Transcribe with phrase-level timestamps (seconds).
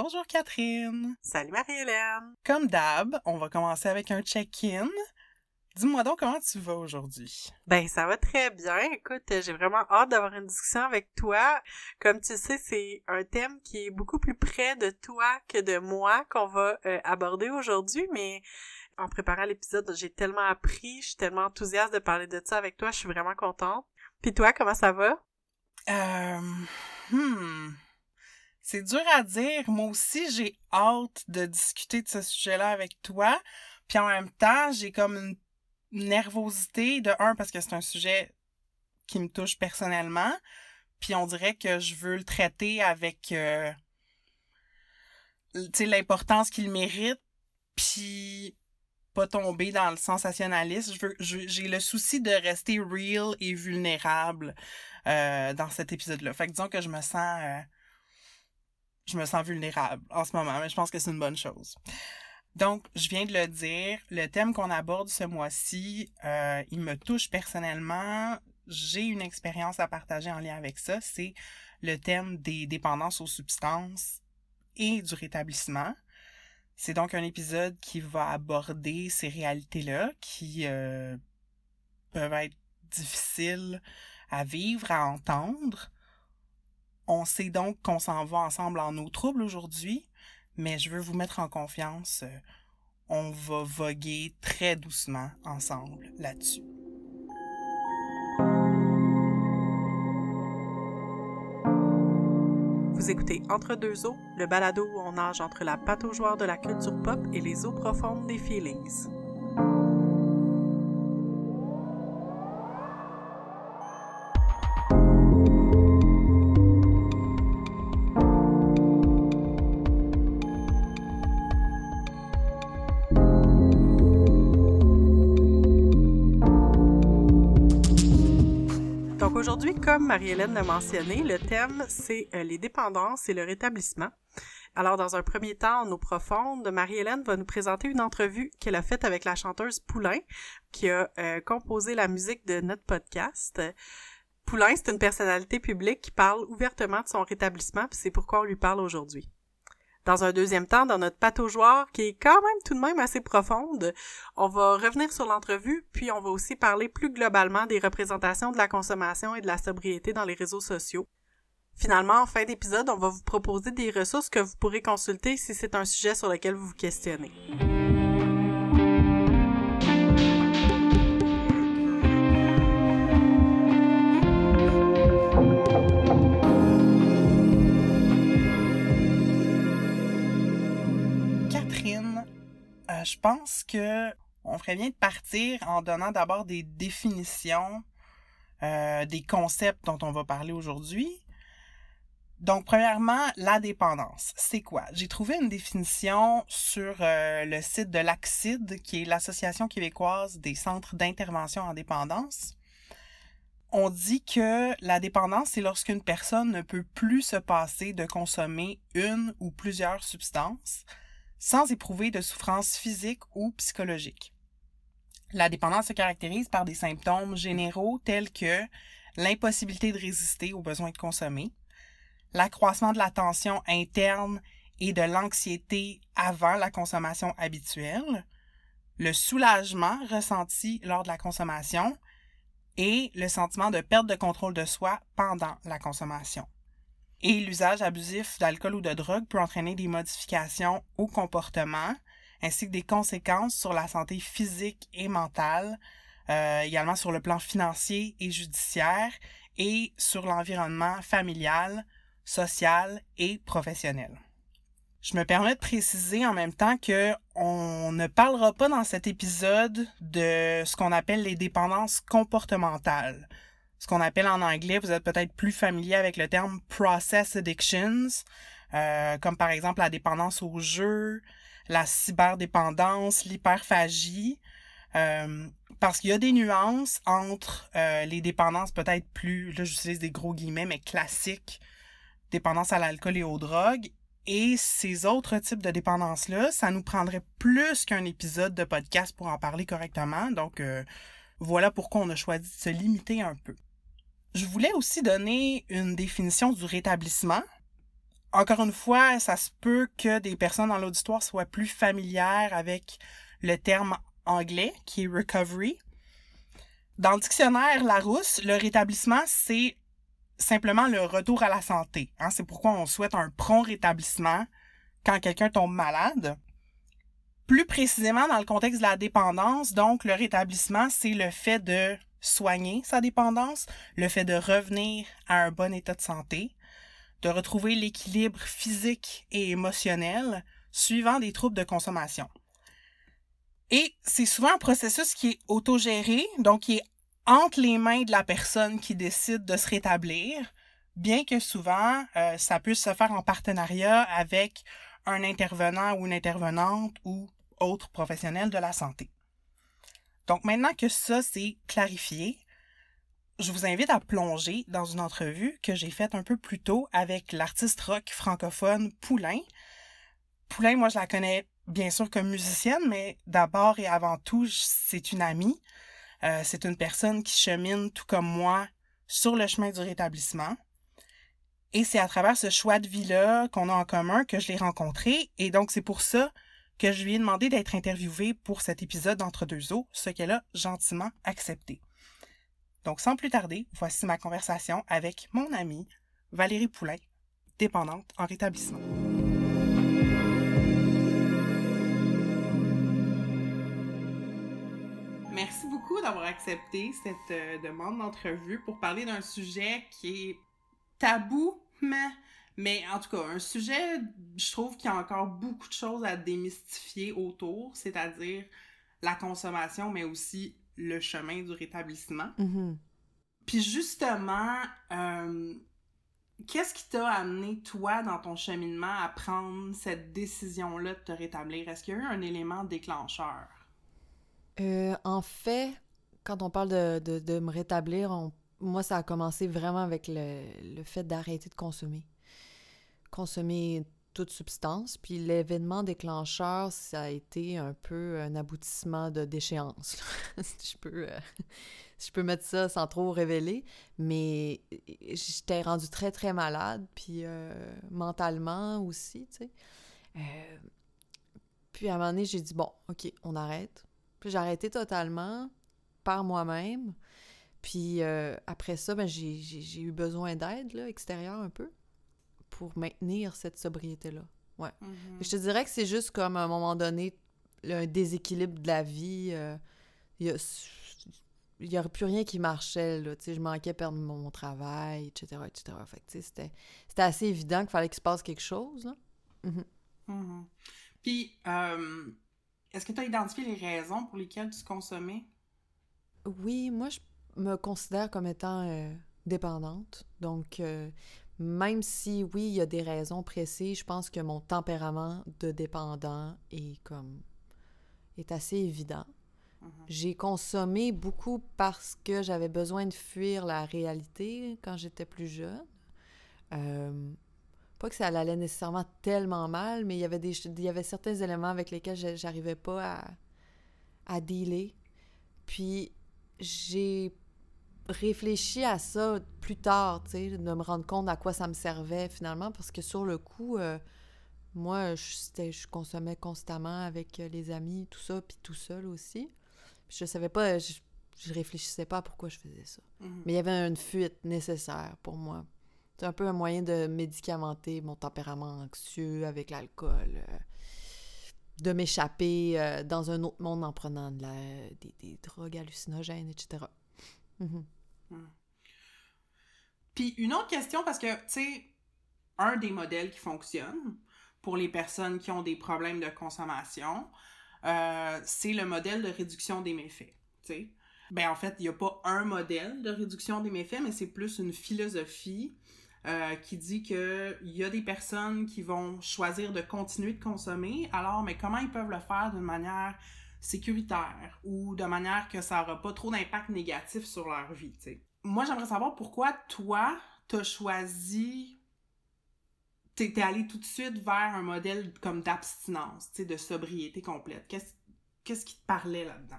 [0.00, 1.16] Bonjour Catherine.
[1.22, 2.36] Salut Marie-Hélène.
[2.46, 4.88] Comme d'hab, on va commencer avec un check-in.
[5.74, 7.52] Dis-moi donc comment tu vas aujourd'hui?
[7.66, 8.78] Ben ça va très bien.
[8.92, 11.60] Écoute, j'ai vraiment hâte d'avoir une discussion avec toi.
[11.98, 15.78] Comme tu sais, c'est un thème qui est beaucoup plus près de toi que de
[15.78, 18.40] moi qu'on va euh, aborder aujourd'hui, mais
[18.98, 22.76] en préparant l'épisode, j'ai tellement appris, je suis tellement enthousiaste de parler de ça avec
[22.76, 23.84] toi, je suis vraiment contente.
[24.22, 25.20] Puis toi, comment ça va?
[25.88, 26.40] Euh,
[27.10, 27.72] hmm.
[28.70, 29.64] C'est dur à dire.
[29.70, 33.40] Moi aussi, j'ai hâte de discuter de ce sujet-là avec toi.
[33.88, 35.36] Puis en même temps, j'ai comme une
[35.90, 38.34] nervosité de un parce que c'est un sujet
[39.06, 40.36] qui me touche personnellement.
[41.00, 43.72] Puis on dirait que je veux le traiter avec euh,
[45.80, 47.22] l'importance qu'il mérite.
[47.74, 48.54] Puis
[49.14, 50.92] pas tomber dans le sensationnalisme.
[50.92, 51.16] Je veux,
[51.48, 54.54] j'ai le souci de rester real et vulnérable
[55.06, 56.34] euh, dans cet épisode-là.
[56.34, 57.60] Fait que disons que je me sens euh,
[59.08, 61.74] je me sens vulnérable en ce moment, mais je pense que c'est une bonne chose.
[62.56, 66.96] Donc, je viens de le dire, le thème qu'on aborde ce mois-ci, euh, il me
[66.96, 68.36] touche personnellement.
[68.66, 71.00] J'ai une expérience à partager en lien avec ça.
[71.00, 71.34] C'est
[71.82, 74.20] le thème des dépendances aux substances
[74.76, 75.94] et du rétablissement.
[76.76, 81.16] C'est donc un épisode qui va aborder ces réalités-là qui euh,
[82.12, 82.56] peuvent être
[82.90, 83.80] difficiles
[84.30, 85.90] à vivre, à entendre,
[87.08, 90.06] on sait donc qu'on s'en va ensemble en eau trouble aujourd'hui,
[90.56, 92.22] mais je veux vous mettre en confiance.
[92.22, 92.38] Euh,
[93.08, 96.62] on va voguer très doucement ensemble là-dessus.
[102.92, 106.58] Vous écoutez Entre deux eaux, le balado où on nage entre la pataugeoire de la
[106.58, 109.08] culture pop et les eaux profondes des feelings.
[129.98, 134.10] Comme Marie-Hélène l'a mentionné, le thème, c'est euh, les dépendances et le rétablissement.
[134.76, 138.76] Alors, dans un premier temps, en eau profonde, Marie-Hélène va nous présenter une entrevue qu'elle
[138.76, 140.20] a faite avec la chanteuse Poulain,
[140.70, 143.60] qui a euh, composé la musique de notre podcast.
[144.44, 148.44] Poulain, c'est une personnalité publique qui parle ouvertement de son rétablissement, puis c'est pourquoi on
[148.44, 149.28] lui parle aujourd'hui.
[150.08, 153.20] Dans un deuxième temps, dans notre pataugeoire, qui est quand même tout de même assez
[153.20, 153.92] profonde,
[154.38, 158.56] on va revenir sur l'entrevue, puis on va aussi parler plus globalement des représentations de
[158.56, 161.06] la consommation et de la sobriété dans les réseaux sociaux.
[161.76, 165.52] Finalement, en fin d'épisode, on va vous proposer des ressources que vous pourrez consulter si
[165.52, 167.30] c'est un sujet sur lequel vous vous questionnez.
[183.04, 184.12] Je pense que
[184.44, 187.82] on ferait bien de partir en donnant d'abord des définitions
[188.62, 191.22] euh, des concepts dont on va parler aujourd'hui.
[192.40, 194.32] Donc, premièrement, la dépendance.
[194.36, 194.84] C'est quoi?
[194.92, 200.56] J'ai trouvé une définition sur euh, le site de l'ACCID, qui est l'Association québécoise des
[200.56, 202.54] centres d'intervention en dépendance.
[203.70, 208.80] On dit que la dépendance, c'est lorsqu'une personne ne peut plus se passer de consommer
[208.94, 210.84] une ou plusieurs substances
[211.38, 214.32] sans éprouver de souffrance physique ou psychologique.
[215.32, 218.62] La dépendance se caractérise par des symptômes généraux tels que
[219.16, 221.52] l'impossibilité de résister aux besoins de consommer,
[222.32, 224.40] l'accroissement de la tension interne
[224.80, 228.24] et de l'anxiété avant la consommation habituelle,
[228.96, 231.96] le soulagement ressenti lors de la consommation
[232.76, 236.46] et le sentiment de perte de contrôle de soi pendant la consommation
[237.22, 241.94] et l'usage abusif d'alcool ou de drogue peut entraîner des modifications au comportement
[242.42, 245.78] ainsi que des conséquences sur la santé physique et mentale,
[246.30, 249.10] euh, également sur le plan financier et judiciaire
[249.56, 251.84] et sur l'environnement familial,
[252.24, 254.10] social et professionnel.
[255.00, 259.06] Je me permets de préciser en même temps que on ne parlera pas dans cet
[259.06, 263.28] épisode de ce qu'on appelle les dépendances comportementales
[263.78, 268.08] ce qu'on appelle en anglais, vous êtes peut-être plus familier avec le terme process addictions,
[268.74, 271.22] euh, comme par exemple la dépendance au jeu,
[271.68, 274.40] la cyberdépendance, l'hyperphagie,
[274.96, 275.46] euh,
[275.78, 280.10] parce qu'il y a des nuances entre euh, les dépendances peut-être plus, là j'utilise des
[280.10, 281.60] gros guillemets, mais classiques,
[282.32, 283.90] dépendance à l'alcool et aux drogues,
[284.26, 289.28] et ces autres types de dépendances-là, ça nous prendrait plus qu'un épisode de podcast pour
[289.28, 290.60] en parler correctement, donc
[291.38, 293.54] voilà pourquoi on a choisi de se limiter un peu.
[294.34, 297.42] Je voulais aussi donner une définition du rétablissement.
[298.32, 302.98] encore une fois, ça se peut que des personnes dans l'auditoire soient plus familières avec
[303.40, 303.96] le terme
[304.26, 305.78] anglais qui est recovery.
[306.98, 309.76] Dans le dictionnaire Larousse, le rétablissement, c'est
[310.36, 312.12] simplement le retour à la santé.
[312.18, 312.30] Hein.
[312.30, 314.44] C'est pourquoi on souhaite un prompt rétablissement
[315.04, 316.36] quand quelqu'un tombe malade.
[317.46, 321.96] Plus précisément, dans le contexte de la dépendance, donc le rétablissement, c'est le fait de
[322.20, 323.66] soigner sa dépendance,
[323.96, 326.50] le fait de revenir à un bon état de santé,
[327.22, 332.28] de retrouver l'équilibre physique et émotionnel suivant des troubles de consommation.
[333.70, 336.84] Et c'est souvent un processus qui est autogéré, donc qui est
[337.26, 340.54] entre les mains de la personne qui décide de se rétablir,
[340.96, 344.64] bien que souvent euh, ça puisse se faire en partenariat avec
[345.04, 347.28] un intervenant ou une intervenante ou
[347.60, 349.10] autre professionnel de la santé.
[350.28, 352.38] Donc maintenant que ça c'est clarifié,
[353.38, 356.88] je vous invite à plonger dans une entrevue que j'ai faite un peu plus tôt
[356.92, 359.38] avec l'artiste rock francophone Poulain.
[360.48, 365.12] Poulain, moi, je la connais bien sûr comme musicienne, mais d'abord et avant tout, c'est
[365.12, 365.60] une amie.
[366.24, 368.66] Euh, c'est une personne qui chemine tout comme moi
[369.06, 370.56] sur le chemin du rétablissement.
[371.72, 374.56] Et c'est à travers ce choix de vie-là qu'on a en commun que je l'ai
[374.56, 375.30] rencontrée.
[375.38, 376.32] Et donc, c'est pour ça
[376.78, 380.30] que je lui ai demandé d'être interviewée pour cet épisode d'Entre deux eaux, ce qu'elle
[380.30, 381.80] a gentiment accepté.
[382.84, 385.88] Donc, sans plus tarder, voici ma conversation avec mon amie
[386.32, 386.96] Valérie Poulain,
[387.58, 388.80] dépendante en rétablissement.
[395.32, 400.38] Merci beaucoup d'avoir accepté cette euh, demande d'entrevue pour parler d'un sujet qui est
[400.98, 402.08] tabou, mais,
[402.58, 404.00] mais en tout cas, un sujet,
[404.36, 408.44] je trouve qu'il y a encore beaucoup de choses à démystifier autour, c'est-à-dire
[409.00, 412.30] la consommation, mais aussi le chemin du rétablissement.
[412.36, 412.76] Mm-hmm.
[413.46, 414.56] Puis justement,
[414.92, 415.54] euh,
[416.48, 421.68] qu'est-ce qui t'a amené, toi, dans ton cheminement, à prendre cette décision-là de te rétablir?
[421.68, 423.46] Est-ce qu'il y a eu un élément déclencheur?
[424.58, 425.74] Euh, en fait,
[426.24, 430.42] quand on parle de, de, de me rétablir, moi, ça a commencé vraiment avec le,
[430.74, 432.04] le fait d'arrêter de consommer.
[433.10, 433.84] Consommer
[434.18, 434.98] toute substance.
[434.98, 439.96] Puis l'événement déclencheur, ça a été un peu un aboutissement de déchéance.
[440.42, 441.18] si, je peux, euh,
[442.00, 443.64] je peux mettre ça sans trop révéler.
[443.96, 444.60] Mais
[445.12, 446.84] j'étais rendue très, très malade.
[446.96, 447.54] Puis euh,
[447.92, 449.50] mentalement aussi, tu sais.
[450.16, 450.58] Euh,
[451.72, 453.84] puis à un moment donné, j'ai dit, bon, OK, on arrête.
[454.18, 455.48] Puis j'ai arrêté totalement
[456.02, 456.92] par moi-même.
[457.62, 461.70] Puis après ça, ben, j'ai eu besoin d'aide extérieure un peu
[462.58, 464.22] pour maintenir cette sobriété-là.
[464.58, 464.72] Ouais.
[464.82, 465.22] Mm-hmm.
[465.22, 467.16] Je te dirais que c'est juste comme à un moment donné,
[467.62, 469.30] un déséquilibre de la vie.
[469.30, 469.56] Euh,
[470.18, 470.34] il
[471.60, 473.14] n'y aurait plus rien qui marchait, là.
[473.24, 475.78] Je manquais perdre mon, travail, etc., etc.
[476.08, 476.50] C'était,
[476.96, 478.96] assez évident qu'il fallait qu'il se passe quelque chose, là.
[479.44, 479.64] Mm-hmm.
[480.08, 480.44] Mm-hmm.
[481.04, 482.10] Puis, euh,
[482.72, 485.24] est-ce que tu as identifié les raisons pour lesquelles tu consommais?
[486.24, 486.98] Oui, moi, je
[487.36, 488.92] me considère comme étant euh,
[489.26, 490.08] dépendante.
[490.20, 490.60] Donc,
[491.38, 495.52] même si, oui, il y a des raisons précises, je pense que mon tempérament de
[495.52, 497.22] dépendant est comme
[498.16, 499.04] est assez évident.
[499.62, 499.68] Mm-hmm.
[499.88, 505.64] J'ai consommé beaucoup parce que j'avais besoin de fuir la réalité quand j'étais plus jeune.
[506.52, 507.12] Euh,
[507.78, 510.82] pas que ça allait nécessairement tellement mal, mais il y avait, des, il y avait
[510.82, 513.04] certains éléments avec lesquels j'arrivais pas à,
[514.06, 514.74] à dealer.
[515.46, 515.92] Puis
[516.40, 517.14] j'ai
[517.88, 521.54] réfléchi à ça plus tard, tu sais, de me rendre compte à quoi ça me
[521.54, 523.78] servait finalement, parce que sur le coup, euh,
[524.54, 529.30] moi, je, je consommais constamment avec euh, les amis, tout ça, puis tout seul aussi.
[529.88, 530.74] je savais pas, je,
[531.32, 532.82] réfléchissais pas à pourquoi je faisais ça.
[533.00, 533.22] Mhm.
[533.24, 535.44] Mais il y avait une fuite nécessaire pour moi.
[535.98, 540.22] C'est un peu un moyen de médicamenter mon tempérament anxieux avec l'alcool.
[540.28, 540.38] Euh,
[541.60, 544.32] de m'échapper dans un autre monde en prenant de la,
[544.80, 546.66] des, drogues hallucinogènes, etc.
[547.40, 547.62] Hmm.
[549.94, 551.64] Puis une autre question, parce que, tu sais,
[552.38, 553.96] un des modèles qui fonctionne
[554.42, 557.08] pour les personnes qui ont des problèmes de consommation,
[557.64, 560.70] euh, c'est le modèle de réduction des méfaits, sais.
[561.10, 564.06] Ben, en fait, il n'y a pas un modèle de réduction des méfaits, mais c'est
[564.06, 565.56] plus une philosophie
[566.06, 570.88] euh, qui dit qu'il y a des personnes qui vont choisir de continuer de consommer.
[570.92, 572.94] Alors, mais comment ils peuvent le faire d'une manière
[573.40, 577.74] sécuritaire ou de manière que ça n'aura pas trop d'impact négatif sur leur vie.
[578.24, 581.60] Moi, j'aimerais savoir pourquoi toi, t'as choisi.
[582.94, 587.46] T'es allé tout de suite vers un modèle comme d'abstinence, de sobriété complète.
[588.24, 589.36] Qu'est-ce qui te parlait là-dedans?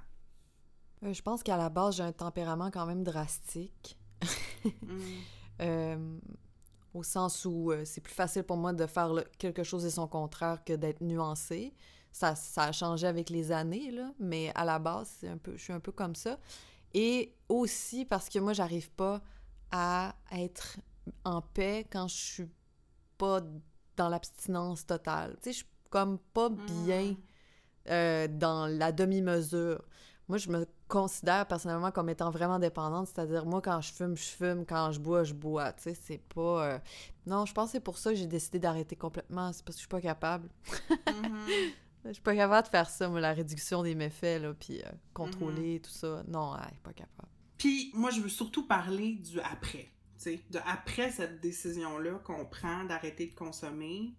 [1.04, 3.98] Euh, je pense qu'à la base, j'ai un tempérament quand même drastique.
[4.86, 5.24] Mm.
[5.62, 6.18] Euh,
[6.94, 9.90] au sens où euh, c'est plus facile pour moi de faire le- quelque chose et
[9.90, 11.74] son contraire que d'être nuancé.
[12.12, 15.56] Ça, ça a changé avec les années, là, mais à la base, c'est un peu,
[15.56, 16.38] je suis un peu comme ça.
[16.94, 19.22] Et aussi parce que moi, j'arrive pas
[19.72, 20.78] à être
[21.24, 22.50] en paix quand je suis
[23.18, 23.42] pas
[23.96, 25.34] dans l'abstinence totale.
[25.42, 27.18] Tu sais, je suis comme pas bien Mm.
[27.90, 29.84] euh, dans la demi-mesure.
[30.28, 34.24] Moi, je me considère personnellement comme étant vraiment dépendante, c'est-à-dire moi, quand je fume, je
[34.24, 35.74] fume, quand je bois, je bois.
[35.74, 36.66] Tu sais, c'est pas...
[36.76, 36.80] euh,
[37.26, 39.80] Non, je pense que c'est pour ça que j'ai décidé d'arrêter complètement, c'est parce que
[39.82, 40.50] je suis pas capable.
[41.08, 41.48] Mhm.
[42.06, 44.90] Je suis pas capable de faire ça, moi, la réduction des méfaits, là, puis euh,
[45.14, 46.24] contrôler, tout ça.
[46.28, 47.30] Non, ouais, pas capable.
[47.58, 49.92] Puis moi, je veux surtout parler du après.
[50.18, 54.14] tu sais, de après cette décision-là qu'on prend d'arrêter de consommer,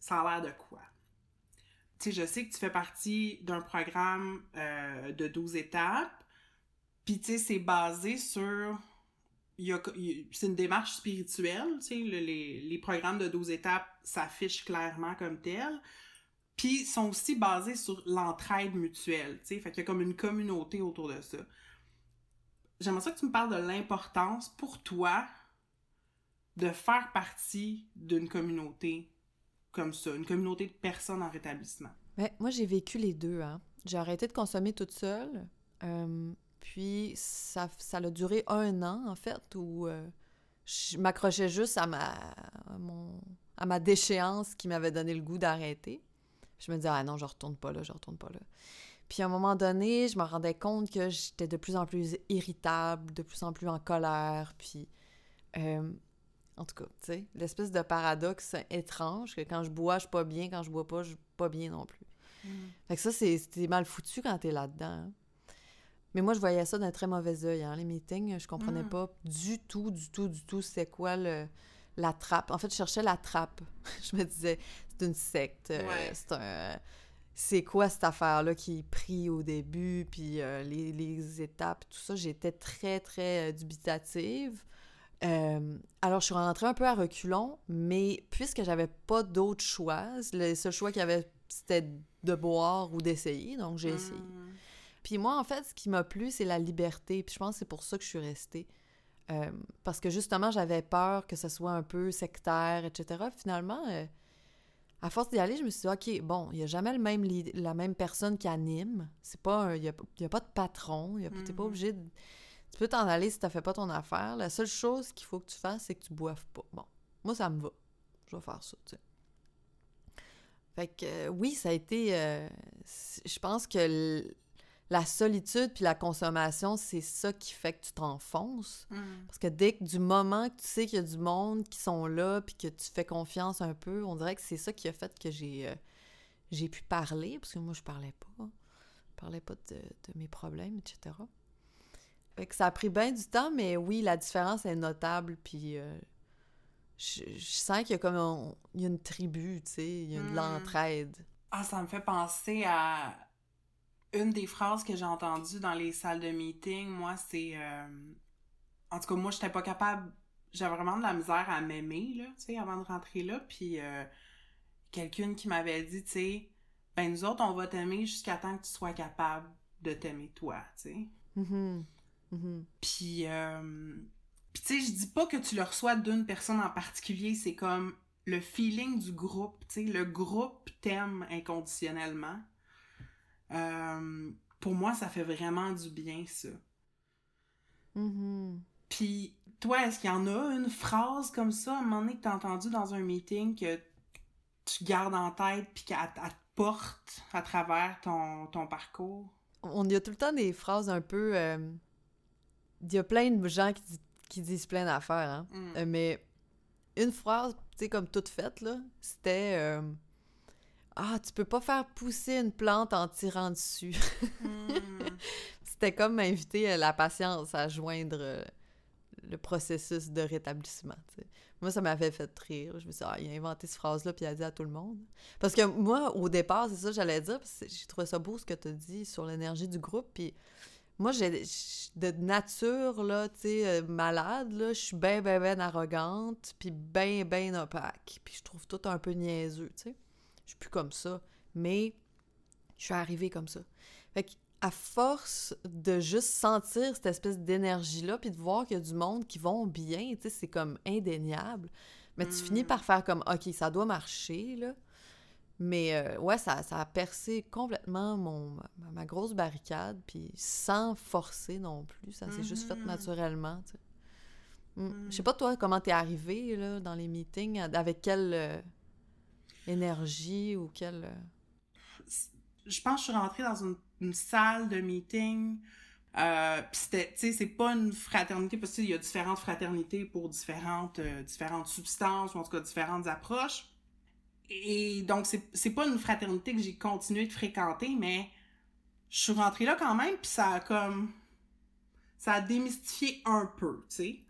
[0.00, 0.82] ça a l'air de quoi?
[2.00, 6.24] Tu sais, je sais que tu fais partie d'un programme euh, de 12 étapes,
[7.04, 8.78] puis tu sais, c'est basé sur...
[10.32, 15.14] C'est une démarche spirituelle, tu sais, le- les, les programmes de 12 étapes s'affichent clairement
[15.14, 15.80] comme tels,
[16.56, 20.16] puis sont aussi basés sur l'entraide mutuelle, tu sais, fait qu'il y a comme une
[20.16, 21.38] communauté autour de ça.
[22.80, 25.26] J'aimerais ça que tu me parles de l'importance pour toi
[26.56, 29.10] de faire partie d'une communauté
[29.72, 31.90] comme ça, une communauté de personnes en rétablissement.
[32.16, 33.40] Mais moi, j'ai vécu les deux.
[33.42, 33.60] Hein.
[33.84, 35.48] J'ai arrêté de consommer toute seule.
[35.82, 40.08] euh, puis ça, ça a duré un an, en fait, où euh,
[40.64, 43.20] je m'accrochais juste à ma, à, mon,
[43.56, 46.02] à ma déchéance qui m'avait donné le goût d'arrêter.
[46.66, 48.40] Je me disais, ah non, je retourne pas là, je retourne pas là.
[49.08, 52.16] Puis à un moment donné, je me rendais compte que j'étais de plus en plus
[52.28, 54.54] irritable, de plus en plus en colère.
[54.56, 54.88] Puis,
[55.58, 55.92] euh,
[56.56, 60.08] en tout cas, tu sais, l'espèce de paradoxe étrange que quand je bois, je suis
[60.10, 62.06] pas bien, quand je bois pas, je suis pas bien non plus.
[62.88, 64.84] Fait que ça, c'est c'est mal foutu quand t'es là-dedans.
[64.86, 65.12] hein.
[66.14, 68.38] Mais moi, je voyais ça d'un très mauvais œil, hein, les meetings.
[68.38, 68.88] Je comprenais Mm.
[68.88, 71.46] pas du tout, du tout, du tout c'est quoi le,
[71.96, 72.50] la trappe.
[72.50, 73.60] En fait, je cherchais la trappe.
[74.02, 74.58] je me disais,
[74.98, 75.70] c'est une secte.
[75.70, 76.10] euh, Ouais.
[76.12, 76.78] C'est un...
[77.36, 82.14] C'est quoi cette affaire-là qui pris au début, puis euh, les, les étapes, tout ça.
[82.14, 84.62] J'étais très, très euh, dubitative.
[85.24, 90.06] Euh, alors, je suis rentrée un peu à reculons, mais puisque j'avais pas d'autre choix,
[90.32, 91.90] le seul choix qu'il y avait, c'était
[92.22, 94.20] de boire ou d'essayer, donc j'ai essayé.
[94.20, 94.52] Mm.
[95.02, 97.24] Puis moi, en fait, ce qui m'a plu, c'est la liberté.
[97.24, 98.68] Puis je pense que c'est pour ça que je suis restée.
[99.82, 103.24] Parce que justement, j'avais peur que ce soit un peu sectaire, etc.
[103.36, 103.82] Finalement,
[105.04, 106.98] à force d'y aller, je me suis dit, OK, bon, il n'y a jamais le
[106.98, 109.08] même la même personne qui anime.
[109.22, 111.16] C'est pas Il n'y a, il y a pas de patron.
[111.18, 111.68] a- T'es pas Mhm.
[111.68, 112.00] obligé de...
[112.72, 114.36] Tu peux t'en aller si t'as fait pas ton affaire.
[114.36, 116.64] La seule chose qu'il faut que tu fasses, c'est que tu boives pas.
[116.72, 116.84] Bon,
[117.22, 117.70] moi, ça me va.
[118.30, 119.00] Je vais faire ça, tu sais.
[120.74, 122.16] Fait que euh, oui, ça a été...
[122.16, 122.48] euh,
[123.24, 124.34] je pense que
[124.90, 128.86] la solitude puis la consommation, c'est ça qui fait que tu t'enfonces.
[128.90, 128.96] Mm.
[129.26, 131.78] Parce que dès que du moment que tu sais qu'il y a du monde qui
[131.78, 134.88] sont là puis que tu fais confiance un peu, on dirait que c'est ça qui
[134.88, 135.74] a fait que j'ai euh,
[136.50, 138.44] j'ai pu parler, parce que moi, je parlais pas.
[139.08, 141.14] Je parlais pas de, de mes problèmes, etc.
[142.36, 145.78] Fait que ça a pris bien du temps, mais oui, la différence est notable, puis
[145.78, 145.98] euh,
[146.98, 149.88] je, je sens qu'il y a comme un- il y a une tribu, tu sais,
[149.88, 150.34] il y a de Mm.
[150.34, 151.16] l'entraide.
[151.50, 153.16] Ah, ça me fait penser à
[154.14, 156.88] une des phrases que j'ai entendues dans les salles de meeting.
[156.88, 157.52] Moi, c'est.
[157.56, 157.88] euh,
[158.90, 160.12] En tout cas, moi, j'étais pas capable.
[160.52, 163.40] J'avais vraiment de la misère à m'aimer, là, tu sais, avant de rentrer là.
[163.48, 164.04] Puis, euh,
[164.92, 166.50] quelqu'une qui m'avait dit, tu sais,
[166.96, 169.48] ben, nous autres, on va t'aimer jusqu'à temps que tu sois capable
[169.82, 171.08] de t'aimer toi, tu sais.
[171.36, 171.84] Mhm.
[172.32, 172.64] Mhm.
[172.80, 173.96] Puis, euh,
[174.52, 177.54] puis tu sais, je dis pas que tu le reçois d'une personne en particulier, c'est
[177.56, 177.94] comme
[178.26, 182.40] le feeling du groupe, tu sais, le groupe t'aime inconditionnellement.
[183.54, 184.30] Euh,
[184.60, 186.48] pour moi, ça fait vraiment du bien, ça.
[187.94, 188.60] Mhm.
[188.88, 192.16] Puis, toi, est-ce qu'il y en a une phrase comme ça, à un moment donné,
[192.16, 193.80] que t'as entendu dans un meeting que
[194.64, 199.32] tu gardes en tête puis qu'elle elle te porte à travers ton, ton parcours?
[199.62, 201.36] On y a tout le temps des phrases un peu...
[201.36, 201.72] euh,
[202.82, 203.82] Il y a plein de gens qui,
[204.28, 205.46] qui disent plein d'affaires, hein.
[205.50, 205.76] Mm.
[205.76, 206.26] Euh, mais
[206.96, 209.56] une phrase, tu sais, comme toute faite, là, c'était...
[209.58, 209.82] euh,
[210.96, 213.96] Ah, tu peux pas faire pousser une plante en tirant dessus.
[214.40, 214.74] Mm.
[215.64, 218.44] C'était comme inviter euh, la patience à joindre euh,
[219.28, 220.94] le processus de rétablissement.
[221.60, 222.78] Moi, ça m'avait fait rire.
[222.78, 224.50] Je me suis dit, ah, il a inventé cette phrase-là, puis il a dit à
[224.50, 224.98] tout le monde.
[225.40, 228.18] Parce que moi, au départ, c'est ça que j'allais dire, parce que j'ai trouvé ça
[228.18, 230.08] beau ce que tu as dit sur l'énergie du groupe.
[230.14, 230.34] Puis
[230.98, 231.42] moi, j'ai
[231.96, 236.70] de nature, là, tu sais, euh, malade, là, je suis bien, bien, bien arrogante, puis
[236.70, 238.20] bien, bien opaque.
[238.24, 239.96] Puis je trouve tout un peu niaiseux, tu sais.
[240.44, 241.20] Je suis plus comme ça.
[241.54, 241.94] Mais
[242.76, 243.60] je suis arrivée comme ça.
[244.12, 244.26] Fait
[244.60, 248.94] à force de juste sentir cette espèce d'énergie-là, puis de voir qu'il y a du
[248.94, 251.68] monde qui vont bien, tu sais, c'est comme indéniable.
[252.16, 252.66] Mais tu finis Mm.
[252.66, 254.72] par faire comme, OK, ça doit marcher, là.
[255.58, 260.94] Mais euh, ouais, ça, ça a percé complètement mon, ma, ma grosse barricade, puis sans
[260.94, 262.12] forcer non plus.
[262.12, 262.86] Ça s'est juste fait Mhm.
[262.86, 263.78] naturellement, tu sais.
[264.76, 264.86] Mm.
[264.88, 265.06] Mm.
[265.10, 268.62] Je sais pas, toi, comment t'es arrivé, là, dans les meetings, avec quelle euh,
[269.66, 271.04] énergie ou quelle...
[271.04, 272.10] euh,
[272.66, 273.56] je pense que je suis rentrée dans
[274.00, 275.58] une, salle de meeting.
[276.16, 280.04] Euh, puis c'était, tu sais, c'est pas une fraternité parce qu'il y a différentes fraternités
[280.04, 283.66] pour différentes, euh, différentes substances ou en tout cas différentes approches.
[284.50, 288.28] Et donc, c'est, c'est pas une fraternité que j'ai continué de fréquenter, mais
[289.10, 291.12] je suis rentrée là quand même, puis ça a comme.
[292.18, 294.23] Ça a démystifié un peu, tu sais.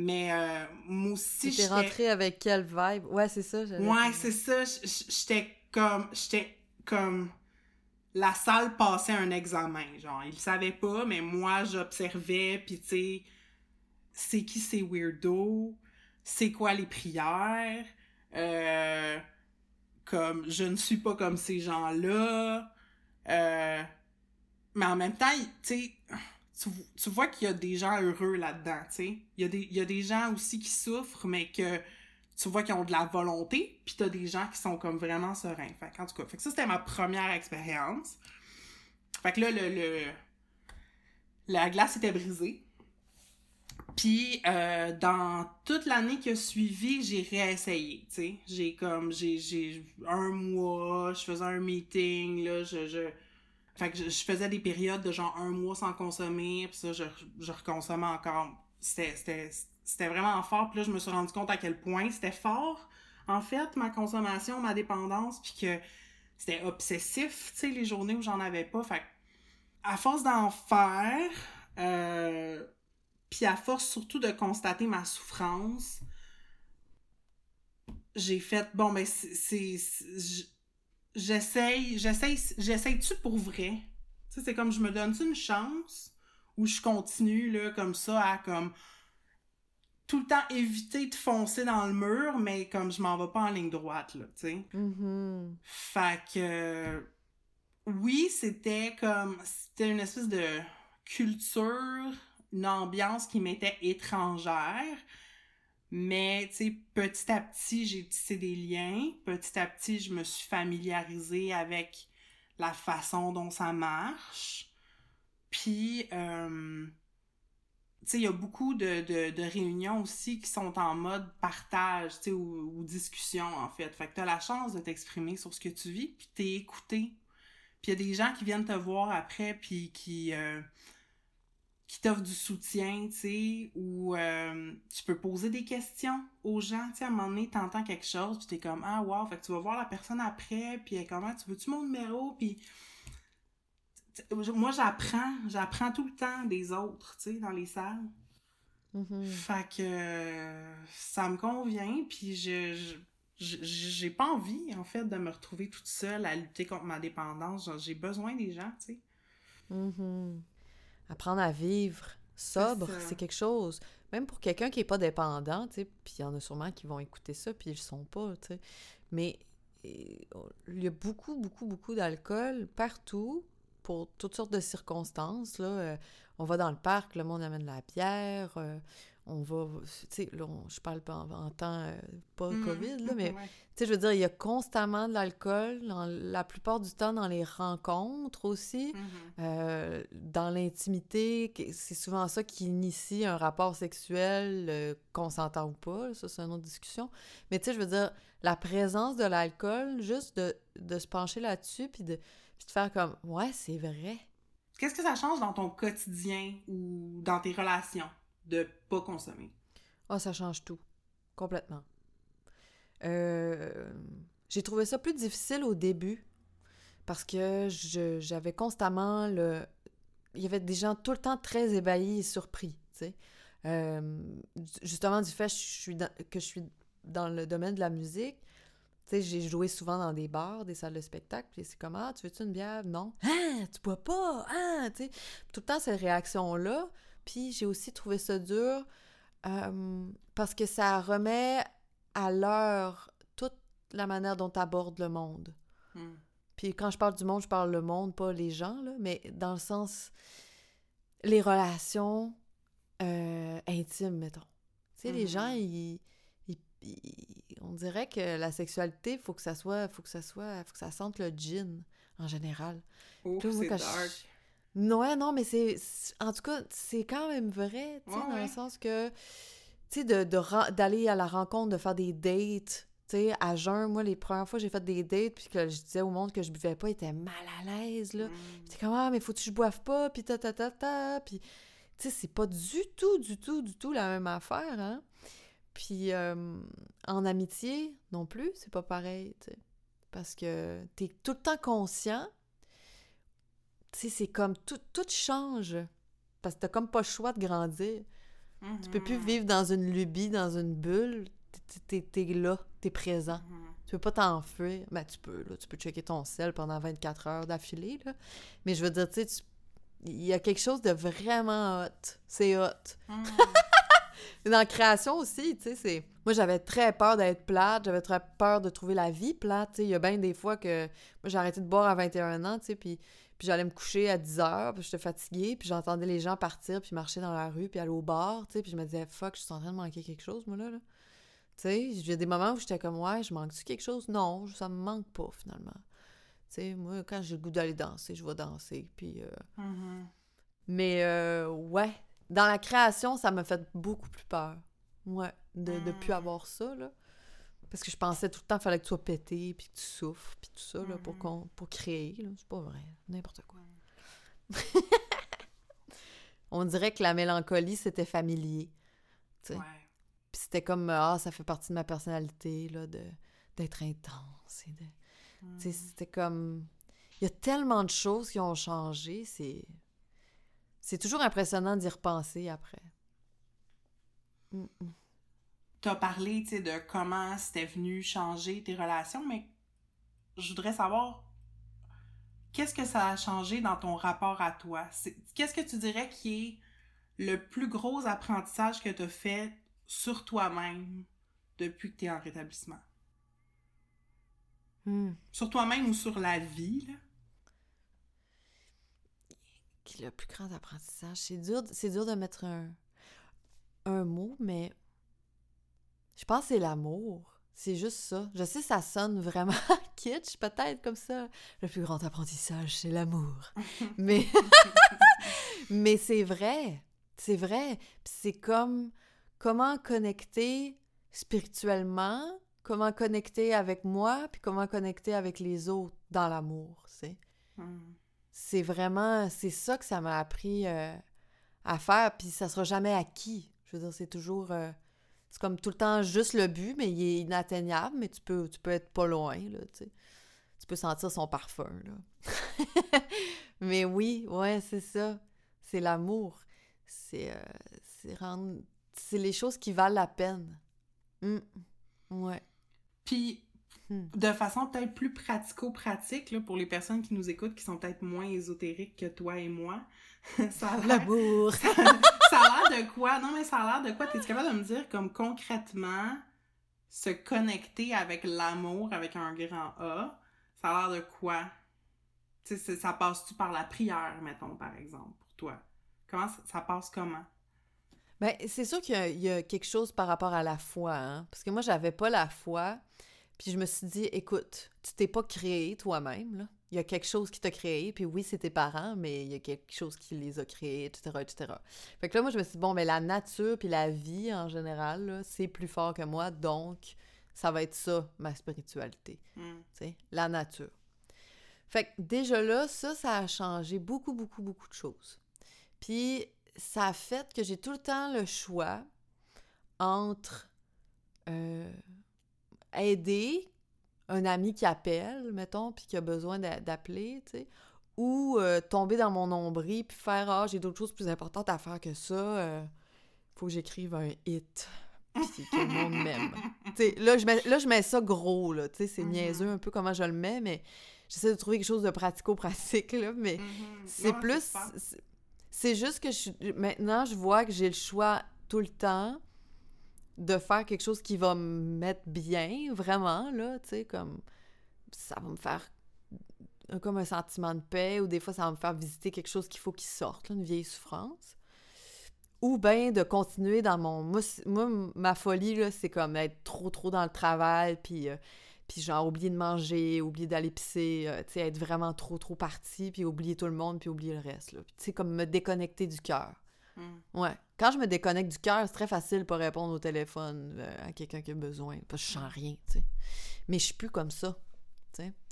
[0.00, 3.04] Mais euh, moi aussi, j'étais- rentré avec quelle vibe?
[3.10, 3.62] Ouais, c'est ça.
[3.64, 4.62] Ouais, c'est ça.
[5.08, 6.08] J'étais comme.
[6.12, 7.30] J'étais comme.
[8.14, 9.84] La salle passait un examen.
[9.98, 13.22] Genre, ils le savaient pas, mais moi, j'observais, puis tu sais,
[14.12, 15.76] c'est qui ces weirdos?
[16.22, 17.84] C'est quoi les prières?
[18.34, 19.18] Euh,
[20.04, 22.72] comme, je ne suis pas comme ces gens-là.
[23.28, 23.82] Euh,
[24.74, 25.92] mais en même temps, tu sais,
[26.60, 29.18] tu, tu vois qu'il y a des gens heureux là-dedans, tu sais.
[29.36, 31.78] Il y, a des- il y a des gens aussi qui souffrent, mais que
[32.36, 35.34] tu vois qu'ils ont de la volonté, puis t'as des gens qui sont comme vraiment
[35.34, 35.68] sereins.
[35.80, 38.16] Fait en tout cas, fait que ça, c'était ma première expérience.
[39.22, 40.12] Fait que là, le, le-
[41.48, 42.62] la glace était brisée.
[43.96, 48.34] Puis, euh, dans toute l'année qui a suivi, j'ai réessayé, tu sais.
[48.46, 53.08] J'ai comme, j'ai, j'ai un mois, je faisais un meeting, là, je...
[53.78, 57.04] Fait que je, faisais des périodes de genre un mois sans consommer, puis ça, je,
[57.38, 58.50] je reconsommais encore.
[58.80, 62.88] C'était vraiment fort, puis là, je me suis rendu compte à quel point c'était fort,
[63.28, 65.78] en fait, ma consommation, ma dépendance, puis que
[66.36, 68.82] c'était obsessif, tu sais, les journées où j'en avais pas.
[68.82, 69.04] Fait que,
[69.84, 71.30] à force d'en faire,
[71.78, 72.64] euh,
[73.30, 76.00] puis à force surtout de constater ma souffrance,
[78.16, 79.76] j'ai fait, bon, ben, c'est...
[81.18, 83.72] J'essaye, j'essaye, j'essaye-tu pour vrai?
[84.30, 86.12] Tu sais, c'est comme, je me donne-tu une chance?
[86.56, 88.72] Ou je continue, là, comme ça, à, comme,
[90.06, 93.42] tout le temps éviter de foncer dans le mur, mais comme je m'en vais pas
[93.42, 94.64] en ligne droite, là, tu sais.
[94.72, 95.56] Mhm.
[95.62, 97.06] Fait que
[97.86, 100.44] oui, c'était comme c'était une espèce de
[101.04, 102.12] culture,
[102.52, 104.96] une ambiance qui m'était étrangère.
[105.90, 109.12] Mais tu sais, petit à petit, j'ai tissé des liens.
[109.24, 112.08] Petit à petit, je me suis familiarisée avec
[112.58, 114.70] la façon dont ça marche.
[115.50, 116.86] Puis, euh,
[118.00, 122.16] tu sais, il y a beaucoup de, de, réunions aussi qui sont en mode partage,
[122.16, 123.94] tu sais, ou, ou discussion, en fait.
[123.94, 127.14] Fait que t'as la chance de t'exprimer sur ce que tu vis, puis t'es écouté.
[127.80, 130.60] Puis il y a des gens qui viennent te voir après, puis qui, euh,
[131.88, 136.88] qui t'offrent du soutien, tu sais, ou euh, tu peux poser des questions aux gens,
[136.92, 139.38] tu sais, à un moment donné, t'entends quelque chose, puis t'es comme «Ah, wow!» Fait
[139.38, 142.34] que tu vas voir la personne après, puis elle est comment tu veux-tu mon numéro?
[142.38, 142.58] Puis
[144.54, 148.04] moi, j'apprends, j'apprends tout le temps des autres, tu sais, dans les salles.
[148.94, 149.24] Mhm.
[149.24, 152.74] Fait que euh, ça me convient, puis je,
[153.38, 157.00] je- j'ai pas envie, en fait, de me retrouver toute seule à lutter contre ma
[157.00, 157.70] dépendance.
[157.78, 159.00] J'ai besoin des gens, tu sais.
[159.70, 160.42] Mhm.
[161.08, 163.80] Apprendre à vivre sobre, C'est quelque chose.
[164.12, 166.70] Même pour quelqu'un qui est pas dépendant, tu sais, puis il y en a sûrement
[166.70, 168.60] qui vont écouter ça, puis ils le sont pas, tu sais.
[169.10, 169.38] Mais
[169.84, 173.44] et, oh, il y a beaucoup, beaucoup, beaucoup d'alcool partout
[173.82, 175.68] pour toutes sortes de circonstances, là.
[175.68, 175.96] Euh,
[176.38, 178.78] on va dans le parc, le monde amène de la bière, euh,
[179.28, 181.96] on va, tu sais, là, on- je parle pas en, en temps, euh,
[182.36, 182.64] pas Mhm.
[182.64, 183.46] COVID, là, mais Ouais.
[183.46, 187.12] tu sais, je veux dire, il y a constamment de l'alcool, la plupart du temps
[187.12, 188.92] dans les rencontres aussi.
[188.94, 189.00] Mhm.
[189.40, 196.12] Euh, dans l'intimité, c'est souvent ça qui initie un rapport sexuel, euh, consentant ou pas,
[196.14, 197.10] ça c'est une autre discussion.
[197.50, 198.10] Mais tu sais, je veux dire,
[198.42, 202.92] la présence de l'alcool, juste de, de se pencher là-dessus, puis de, puis de faire
[202.92, 204.16] comme, ouais, c'est vrai.
[204.78, 208.08] Qu'est-ce que ça change dans ton quotidien ou dans tes relations?
[208.48, 209.52] De pas consommer?
[210.08, 210.78] Ah, ça change tout,
[211.36, 211.82] complètement.
[213.04, 213.92] Euh,
[214.48, 216.24] j'ai trouvé ça plus difficile au début,
[217.06, 217.68] parce que
[218.18, 219.64] j'avais constamment le...
[220.34, 223.14] Il y avait des gens tout le temps très ébahis et surpris, tu sais.
[223.64, 224.18] Euh,
[224.82, 226.64] justement, du fait que je suis
[227.04, 228.38] dans, le domaine de la musique,
[229.06, 231.96] tu sais, j'ai joué souvent dans des bars, des salles de spectacle, puis c'est comme
[231.96, 233.14] «Ah, tu veux-tu une bière?» Non.
[233.22, 234.46] «Ah, tu bois pas?
[234.48, 235.10] Ah!» Tu sais,
[235.50, 236.90] tout le temps cette réaction-là.
[237.30, 238.86] Puis j'ai aussi trouvé ça dur
[239.44, 241.62] euh, parce que ça remet
[242.14, 243.52] à l'heure toute
[243.92, 245.54] la manière dont tu abordes le monde.
[245.94, 246.14] Hmm.
[246.56, 249.20] Puis quand je parle du monde, je parle le monde, pas les gens, là, mais
[249.34, 250.10] dans le sens,
[251.22, 252.34] les relations
[253.02, 254.40] euh, intimes, mettons.
[254.96, 255.56] Tu sais, les gens, Mhm.
[255.58, 256.00] ils,
[256.48, 260.64] ils- ils- on dirait que la sexualité, faut que ça soit, faut que ça soit,
[260.64, 261.82] faut que ça sente le gin,
[262.18, 262.80] en général.
[263.52, 264.26] C'est je-.
[264.78, 265.76] Ouais, non, mais c'est.
[266.20, 268.42] En tout cas, c'est quand même vrai, tu sais, Ouais, dans ouais.
[268.42, 269.08] le sens que.
[269.90, 272.86] Tu sais, de, de d'aller à la rencontre, de faire des dates.
[273.08, 275.80] Tu sais, à jeun, moi, les premières fois j'ai fait des dates, puis que je
[275.82, 278.26] disais au monde que je buvais pas, ils étaient mal à l'aise, là.
[278.28, 278.32] Mm.
[278.66, 281.20] J'étais comme, ah, mais faut que je boive pas, puis ta ta ta ta.
[281.24, 281.48] Puis, tu
[281.98, 285.02] sais, c'est pas du tout, du tout, du tout la même affaire, hein.
[285.72, 286.34] Puis, euh,
[287.06, 289.58] en amitié, non plus, c'est pas pareil, tu sais.
[290.10, 292.26] Parce que t'es tout le temps conscient.
[293.92, 295.76] Tu sais, c'est comme tout, tout change.
[296.42, 298.02] Parce que t'as comme pas le choix de grandir.
[298.82, 299.24] Tu peux plus Mhm.
[299.24, 301.26] vivre dans une lubie, dans une bulle.
[301.68, 303.40] T'es- T'es t'es là, t'es présent.
[303.50, 303.64] Mhm.
[303.86, 304.84] Tu peux pas t'enfuir.
[304.90, 305.56] Ben, tu peux, là.
[305.56, 308.12] Tu peux checker ton sel pendant 24 heures d'affilée, là.
[308.66, 309.42] Mais je veux dire, tu sais,
[310.04, 312.16] il y a quelque chose de vraiment hot.
[312.26, 312.68] C'est hot.
[313.08, 313.24] Mhm.
[314.44, 316.04] Dans la création aussi, tu sais, c'est...
[316.24, 319.76] Moi, j'avais très peur d'être plate, j'avais très peur de trouver la vie plate, tu
[319.76, 319.84] sais.
[319.84, 320.86] Il y a bien des fois que...
[320.86, 322.98] Moi, j'ai arrêté de boire à 21 ans, tu sais, puis,
[323.38, 326.80] puis j'allais me coucher à 10 heures, puis j'étais fatiguée, puis j'entendais les gens partir,
[326.82, 329.06] puis marcher dans la rue, puis aller au bar, tu sais, puis je me disais
[329.08, 330.78] «Fuck, je suis en train de manquer quelque chose, moi, là, là.»
[331.56, 334.08] Tu sais, il y a des moments où j'étais comme «Ouais, je manque-tu quelque chose?»
[334.10, 335.72] Non, ça me manque pas, finalement.
[336.50, 339.22] Tu sais, moi, quand j'ai le goût d'aller danser, je vais danser, puis...
[339.22, 340.06] euh, Mhm.
[340.68, 341.92] mais euh, ouais,
[342.30, 344.56] dans la création, ça m'a fait beaucoup plus peur.
[345.06, 346.16] Ouais, de ne plus Mm.
[346.16, 346.92] avoir ça, là.
[347.70, 349.74] Parce que je pensais tout le temps qu'il fallait que tu sois pété, puis que
[349.74, 351.18] tu souffres, puis tout ça, là, pour, Mhm.
[351.18, 352.14] qu'on, pour créer.
[352.18, 352.30] Là.
[352.36, 353.60] C'est pas vrai, n'importe quoi.
[356.50, 358.70] On dirait que la mélancolie, c'était familier.
[359.50, 359.56] Ouais.
[360.32, 363.02] Puis c'était comme, ah, ça fait partie de ma personnalité, là, de,
[363.56, 364.64] d'être intense.
[364.66, 364.84] Et de,
[365.42, 365.58] Mhm.
[365.72, 366.66] c'était comme...
[367.20, 369.64] Il y a tellement de choses qui ont changé, c'est...
[370.80, 372.80] C'est toujours impressionnant d'y repenser après.
[374.52, 374.92] Mm, mm.
[375.80, 379.46] T'as parlé, tu sais, de comment c'était venu changer tes relations, mais
[380.36, 381.22] je voudrais savoir
[382.52, 384.88] qu'est-ce que ça a changé dans ton rapport à toi?
[385.34, 386.58] Qu'est-ce que tu dirais qui est
[387.24, 389.52] le plus gros apprentissage que t'as fait
[389.86, 391.04] sur toi-même
[391.58, 392.80] depuis que t'es en rétablissement?
[394.84, 395.12] Mm.
[395.30, 396.94] Sur toi-même ou sur la vie, là?
[400.00, 401.16] Le plus grand apprentissage?
[401.16, 402.70] C'est dur, c'est dur de mettre un,
[403.84, 404.72] un mot, mais
[406.18, 407.40] je pense que c'est l'amour.
[407.54, 408.30] C'est juste ça.
[408.34, 409.52] Je sais, ça sonne vraiment
[409.96, 411.28] kitsch, peut-être comme ça.
[411.62, 413.52] Le plus grand apprentissage, c'est l'amour.
[413.96, 414.26] mais
[415.70, 416.84] mais c'est vrai.
[417.16, 417.78] C'est vrai.
[418.04, 418.90] C'est comme
[419.38, 420.78] comment connecter
[421.10, 422.22] spirituellement,
[422.62, 427.16] comment connecter avec moi, puis comment connecter avec les autres dans l'amour, sais
[427.58, 427.92] Hmm.
[428.30, 430.94] c'est vraiment c'est ça que ça m'a appris euh,
[431.64, 434.70] à faire puis ça sera jamais acquis je veux dire c'est toujours euh,
[435.30, 438.48] c'est comme tout le temps juste le but mais il est inatteignable mais tu peux
[438.48, 439.90] tu peux être pas loin là tu sais.
[440.60, 443.00] Tu peux sentir son parfum là.
[443.60, 445.20] Mais oui ouais c'est ça.
[445.62, 446.40] C'est l'amour.
[446.86, 447.42] C'est euh,
[448.02, 448.60] c'est rendre
[448.94, 450.58] c'est les choses qui valent la peine.
[451.22, 451.38] Mm.
[452.10, 452.42] ouais.
[453.04, 453.48] Puis,
[453.90, 454.04] Hmm.
[454.14, 458.02] de façon peut-être plus pratico-pratique, là, pour les personnes qui nous écoutent, qui sont peut-être
[458.02, 459.82] moins ésotériques que toi et moi,
[460.50, 461.52] ça a l'air l'amour
[462.30, 463.18] ça a l'air de quoi?
[463.18, 464.06] Non, mais ça a l'air de quoi?
[464.06, 466.16] T'es capable de me dire, comme concrètement,
[466.88, 470.18] se connecter avec l'amour, avec un grand A,
[470.60, 471.44] ça a l'air de quoi?
[472.44, 475.60] Tu sais, ça passe-tu par la prière, mettons, par exemple, pour toi?
[476.10, 477.24] Comment ça, ça passe comment?
[478.20, 480.58] Ben, c'est sûr qu'il y a, il y a quelque chose par rapport à la
[480.58, 481.26] foi, hein?
[481.30, 482.78] Parce que moi, j'avais pas la foi.
[483.38, 486.44] Puis je me suis dit, écoute, tu t'es pas créé toi-même, là.
[486.70, 489.28] Il y a quelque chose qui t'a créé, puis oui, c'est tes parents, mais il
[489.28, 491.54] y a quelque chose qui les a créés, etc., etc.
[492.00, 494.34] Fait que là, moi, je me suis dit, bon, mais la nature puis la vie,
[494.34, 496.96] en général, là, c'est plus fort que moi, donc
[497.34, 499.60] ça va être ça, ma spiritualité Hmm.
[499.72, 500.70] tu sais, la nature.
[501.68, 505.20] Fait que déjà là, ça, ça a changé beaucoup, beaucoup, beaucoup de choses.
[505.80, 506.26] Puis
[506.56, 508.82] ça a fait que j'ai tout le temps le choix
[509.78, 510.50] entre
[511.28, 511.72] euh,
[512.72, 513.48] aider
[514.08, 517.48] un ami qui appelle, mettons, puis qui a besoin d'a- d'appeler, tu sais,
[517.96, 521.58] ou euh, tomber dans mon nombril puis faire «Ah, j'ai d'autres choses plus importantes à
[521.58, 522.64] faire que ça, euh,
[523.34, 524.68] faut que j'écrive un hit,
[525.14, 526.34] puis que le monde m'aime.»
[526.76, 529.10] Tu sais, là, je mets, là, je mets ça gros, là, tu sais, c'est Mhm.
[529.10, 530.62] niaiseux un peu comment je le mets, mais
[531.08, 533.44] j'essaie de trouver quelque chose de pratico-pratique, là, mais Mhm.
[533.86, 534.52] c'est Ouais, plus...
[534.76, 535.02] c'est-
[535.50, 539.18] C'est juste que je, maintenant, je vois que j'ai le choix tout le temps
[540.18, 544.20] de faire quelque chose qui va me mettre bien, vraiment, là, tu sais, comme...
[544.92, 545.70] Ça va me faire
[546.82, 549.48] comme un sentiment de paix, ou des fois, ça va me faire visiter quelque chose
[549.48, 551.36] qu'il faut qu'il sorte, là, une vieille souffrance.
[552.42, 554.02] Ou bien de continuer dans mon...
[554.02, 558.08] Moi, moi, ma folie, là, c'est comme être trop, trop dans le travail, puis...
[558.08, 558.16] euh,
[558.66, 562.36] puis genre, oublier de manger, oublier d'aller pisser, euh, tu sais, être vraiment trop, trop
[562.36, 564.60] parti, puis oublier tout le monde, puis oublier le reste, là.
[564.60, 566.34] Tu sais, comme me déconnecter du cœur.
[566.76, 566.82] Mm.
[567.14, 567.38] Ouais.
[567.58, 570.92] Quand je me déconnecte du cœur, c'est très facile pour répondre au téléphone euh, à
[570.92, 572.54] quelqu'un qui a besoin, parce que je sens rien.
[573.48, 574.38] Mais je suis plus comme ça.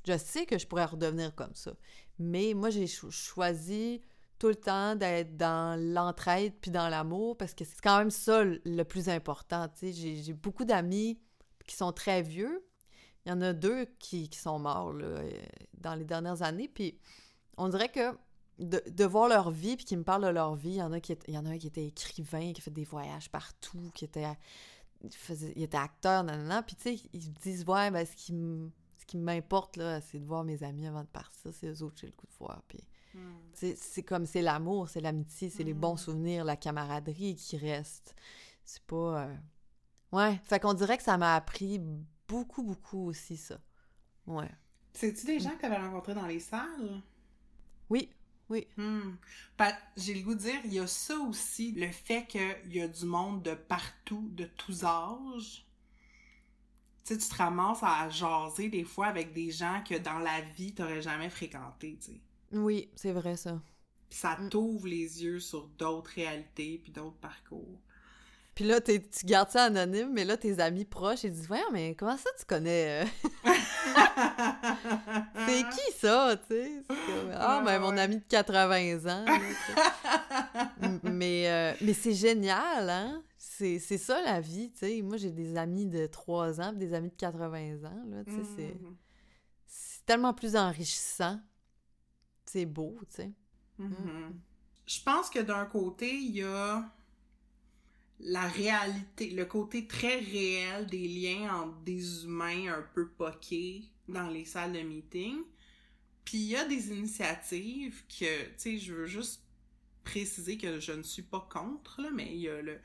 [0.07, 1.73] Je sais que je pourrais redevenir comme ça.
[2.19, 4.01] Mais moi, j'ai cho- choisi
[4.39, 8.45] tout le temps d'être dans l'entraide puis dans l'amour, parce que c'est quand même ça
[8.45, 9.69] le plus important.
[9.83, 11.21] J'ai beaucoup d'amis
[11.67, 12.65] qui sont très vieux.
[13.25, 15.29] Il y en a deux qui, sont morts, euh,
[15.75, 16.97] dans les dernières années, puis
[17.57, 18.17] on dirait que
[18.59, 20.93] de, de voir leur vie, puis qu'ils me parlent de leur vie, il y en
[20.93, 23.31] a qui il y en a un qui était écrivain, qui a fait des voyages
[23.31, 24.27] partout, qui était
[25.03, 28.17] il, faisait, il était acteur, nanana, puis tu sais, ils me disent ouais, ben ce
[28.17, 28.33] qui
[28.99, 31.97] ce qui m'importe là, c'est de voir mes amis avant de partir, c'est eux autres
[32.01, 32.81] j'ai le coup de voir, puis
[33.15, 33.73] Mm.
[33.77, 35.99] c'est comme c'est l'amour, c'est l'amitié, c'est les bons Mhm.
[35.99, 38.15] souvenirs, la camaraderie qui reste.
[38.65, 39.37] C'est pas euh,
[40.13, 41.81] ouais, fait qu'on dirait que ça m'a appris
[42.29, 43.59] beaucoup beaucoup aussi ça.
[44.27, 44.51] Ouais.
[44.93, 47.01] C'est-tu des gens que tu avais rencontrés dans les salles?
[47.89, 48.11] Oui,
[48.49, 48.67] oui.
[48.77, 49.17] Hmm.
[49.97, 52.89] J'ai le goût de dire, il y a ça aussi, le fait qu'il y a
[52.89, 55.67] du monde de partout, de tous âges.
[57.07, 60.43] Tu sais, tu te ramasses à jaser des fois avec des gens que dans la
[60.43, 62.21] vie, t'aurais jamais fréquenté, tu sais.
[62.53, 63.63] Oui, c'est vrai ça.
[64.11, 64.51] Puis ça Mm.
[64.51, 67.81] t'ouvre les yeux sur d'autres réalités puis d'autres parcours.
[68.57, 71.95] Puis là, tu gardes ça anonyme, mais là, tes amis proches, ils disent Voyons, mais
[71.95, 73.07] comment ça tu connais euh,
[75.47, 76.83] C'est qui ça, tu sais?
[76.89, 76.97] C'est
[77.35, 79.25] Ah, ben mon ami de 80 ans.
[81.05, 83.23] mais euh, mais c'est génial, hein?
[83.37, 85.03] C'est c'est ça la vie, tu sais.
[85.03, 88.43] Moi, j'ai des amis de 3 ans, des amis de 80 ans, là, tu sais.
[88.57, 88.97] c'est- Mhm.
[89.67, 91.39] C'est tellement plus enrichissant.
[92.47, 93.33] C'est beau, tu sais.
[93.79, 94.39] Mhm.
[94.87, 96.85] Je pense que d'un côté, il y a
[98.21, 104.29] la réalité, le côté très réel des liens entre des humains un peu poqués dans
[104.29, 105.43] les salles de meeting.
[106.25, 109.43] Puis il y a des initiatives que, tu sais, je veux juste
[110.03, 112.79] préciser que je ne suis pas contre, là, mais il y a le...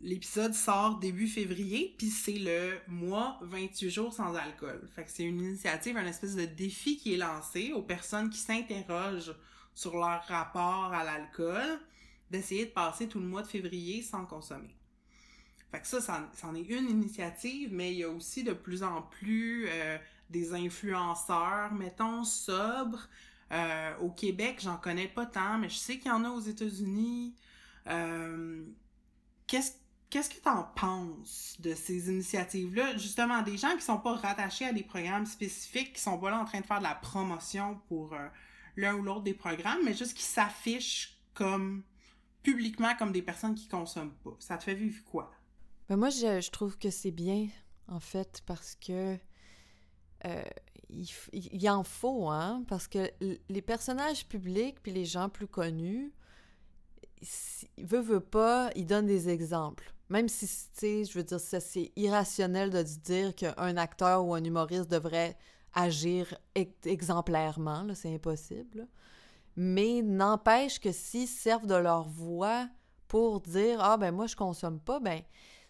[0.00, 4.88] L'épisode sort début février, puis c'est le mois 28 jours sans alcool.
[4.94, 8.38] Fait que c'est une initiative, un espèce de défi qui est lancé aux personnes qui
[8.38, 9.34] s'interrogent
[9.74, 11.80] sur leur rapport à l'alcool,
[12.30, 14.78] d'essayer de passer tout le mois de février sans consommer.
[15.70, 16.00] Fait que ça,
[16.32, 19.98] c'en est une initiative, mais il y a aussi de plus en plus euh,
[20.30, 23.06] des influenceurs, mettons, sobres.
[23.52, 26.40] Euh, au Québec, j'en connais pas tant, mais je sais qu'il y en a aux
[26.40, 27.34] États-Unis.
[27.86, 28.64] Euh,
[29.46, 29.72] Qu'est-ce
[30.10, 32.96] Qu'est-ce que tu en penses de ces initiatives-là?
[32.96, 36.40] Justement, des gens qui sont pas rattachés à des programmes spécifiques, qui sont pas là
[36.40, 38.16] en train de faire de la promotion pour
[38.76, 41.82] l'un ou l'autre des programmes, mais juste qui s'affichent comme
[42.52, 44.36] publiquement comme des personnes qui consomment pas.
[44.38, 45.30] Ça te fait vivre quoi?
[45.88, 47.48] Ben moi, je, trouve que c'est bien,
[47.88, 49.16] en fait, parce que
[50.24, 50.42] euh,
[50.90, 53.10] il, il en faut, hein, parce que
[53.48, 56.12] les personnages publics puis les gens plus connus,
[57.22, 59.92] si- veut, veut pas, ils donnent des exemples.
[60.08, 60.46] Même si,
[60.78, 65.36] tu je veux dire, c'est irrationnel de dire qu'un acteur ou un humoriste devrait
[65.74, 68.88] agir ex- exemplairement, c'est impossible.
[69.60, 72.68] Mais n'empêche que s'ils servent de leur voix
[73.08, 75.20] pour dire ah ben moi je consomme pas ben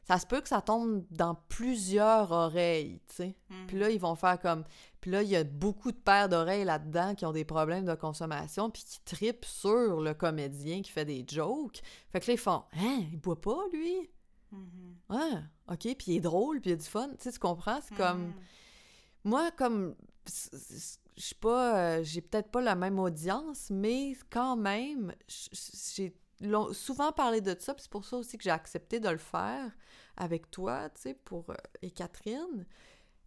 [0.04, 3.36] ça se peut que ça tombe dans plusieurs oreilles tu sais.
[3.66, 4.64] Puis là ils vont faire comme
[5.00, 7.94] puis là il y a beaucoup de paires d'oreilles là-dedans qui ont des problèmes de
[7.94, 11.80] consommation puis qui tripent sur le comédien qui fait des jokes.
[12.10, 14.10] Fait que là ils font hein il boit pas lui?
[14.52, 14.96] Mhm.
[15.08, 17.08] ah ok puis il est drôle puis il a du fun.
[17.10, 17.78] Tu sais tu comprends?
[17.88, 18.32] C'est comme Mhm.
[19.24, 19.94] moi, comme
[21.18, 25.12] je suis pas, euh, j'ai peut-être pas la même audience, mais quand même,
[25.88, 26.14] j'ai
[26.72, 29.70] souvent parlé de ça, c'est pour ça aussi que j'ai accepté de le faire
[30.16, 32.66] avec toi, tu sais, pour euh, et Catherine.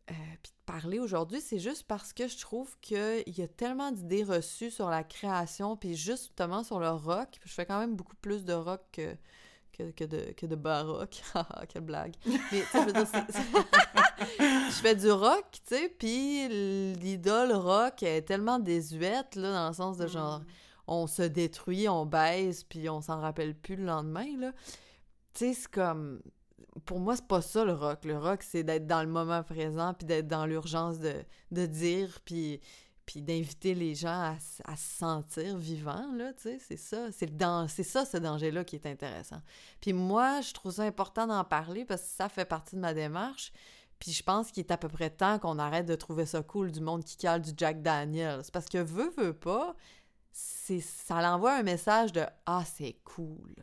[0.10, 3.92] Euh, puis de parler aujourd'hui, c'est juste parce que je trouve qu'il y a tellement
[3.92, 7.40] d'idées reçues sur la création, puis justement sur le rock.
[7.46, 9.16] Je fais quand même beaucoup plus de rock que,
[9.74, 11.22] que, que de, que de baroque.
[11.34, 12.16] Haha, Quelle blague.
[12.26, 13.42] Mais je veux dire, c'est-
[14.72, 16.48] je fais du rock, tu sais, puis
[16.96, 20.46] l'idole rock est tellement désuète, là, dans le sens de genre, Mhm.
[20.88, 24.52] on se détruit, on baise, puis on s'en rappelle plus le lendemain, là.
[25.34, 26.22] Tu sais, c'est comme...
[26.86, 28.06] Pour moi, c'est pas ça, le rock.
[28.06, 31.14] Le rock, c'est d'être dans le moment présent, puis d'être dans l'urgence de,
[31.52, 32.62] de dire, puis,
[33.06, 37.12] puis d'inviter les gens à, à se sentir vivants, là, tu sais, c'est ça.
[37.12, 39.42] C'est le dan- c'est ça, ce danger-là, qui est intéressant.
[39.82, 42.94] Puis moi, je trouve ça important d'en parler, parce que ça fait partie de ma
[42.94, 43.52] démarche.
[44.02, 46.72] Puis je pense qu'il est à peu près temps qu'on arrête de trouver ça cool
[46.72, 48.42] du monde qui cale du Jack Daniels.
[48.52, 49.76] Parce que veut, veut pas,
[50.32, 53.54] c'est ça l'envoie un message de Ah, c'est cool.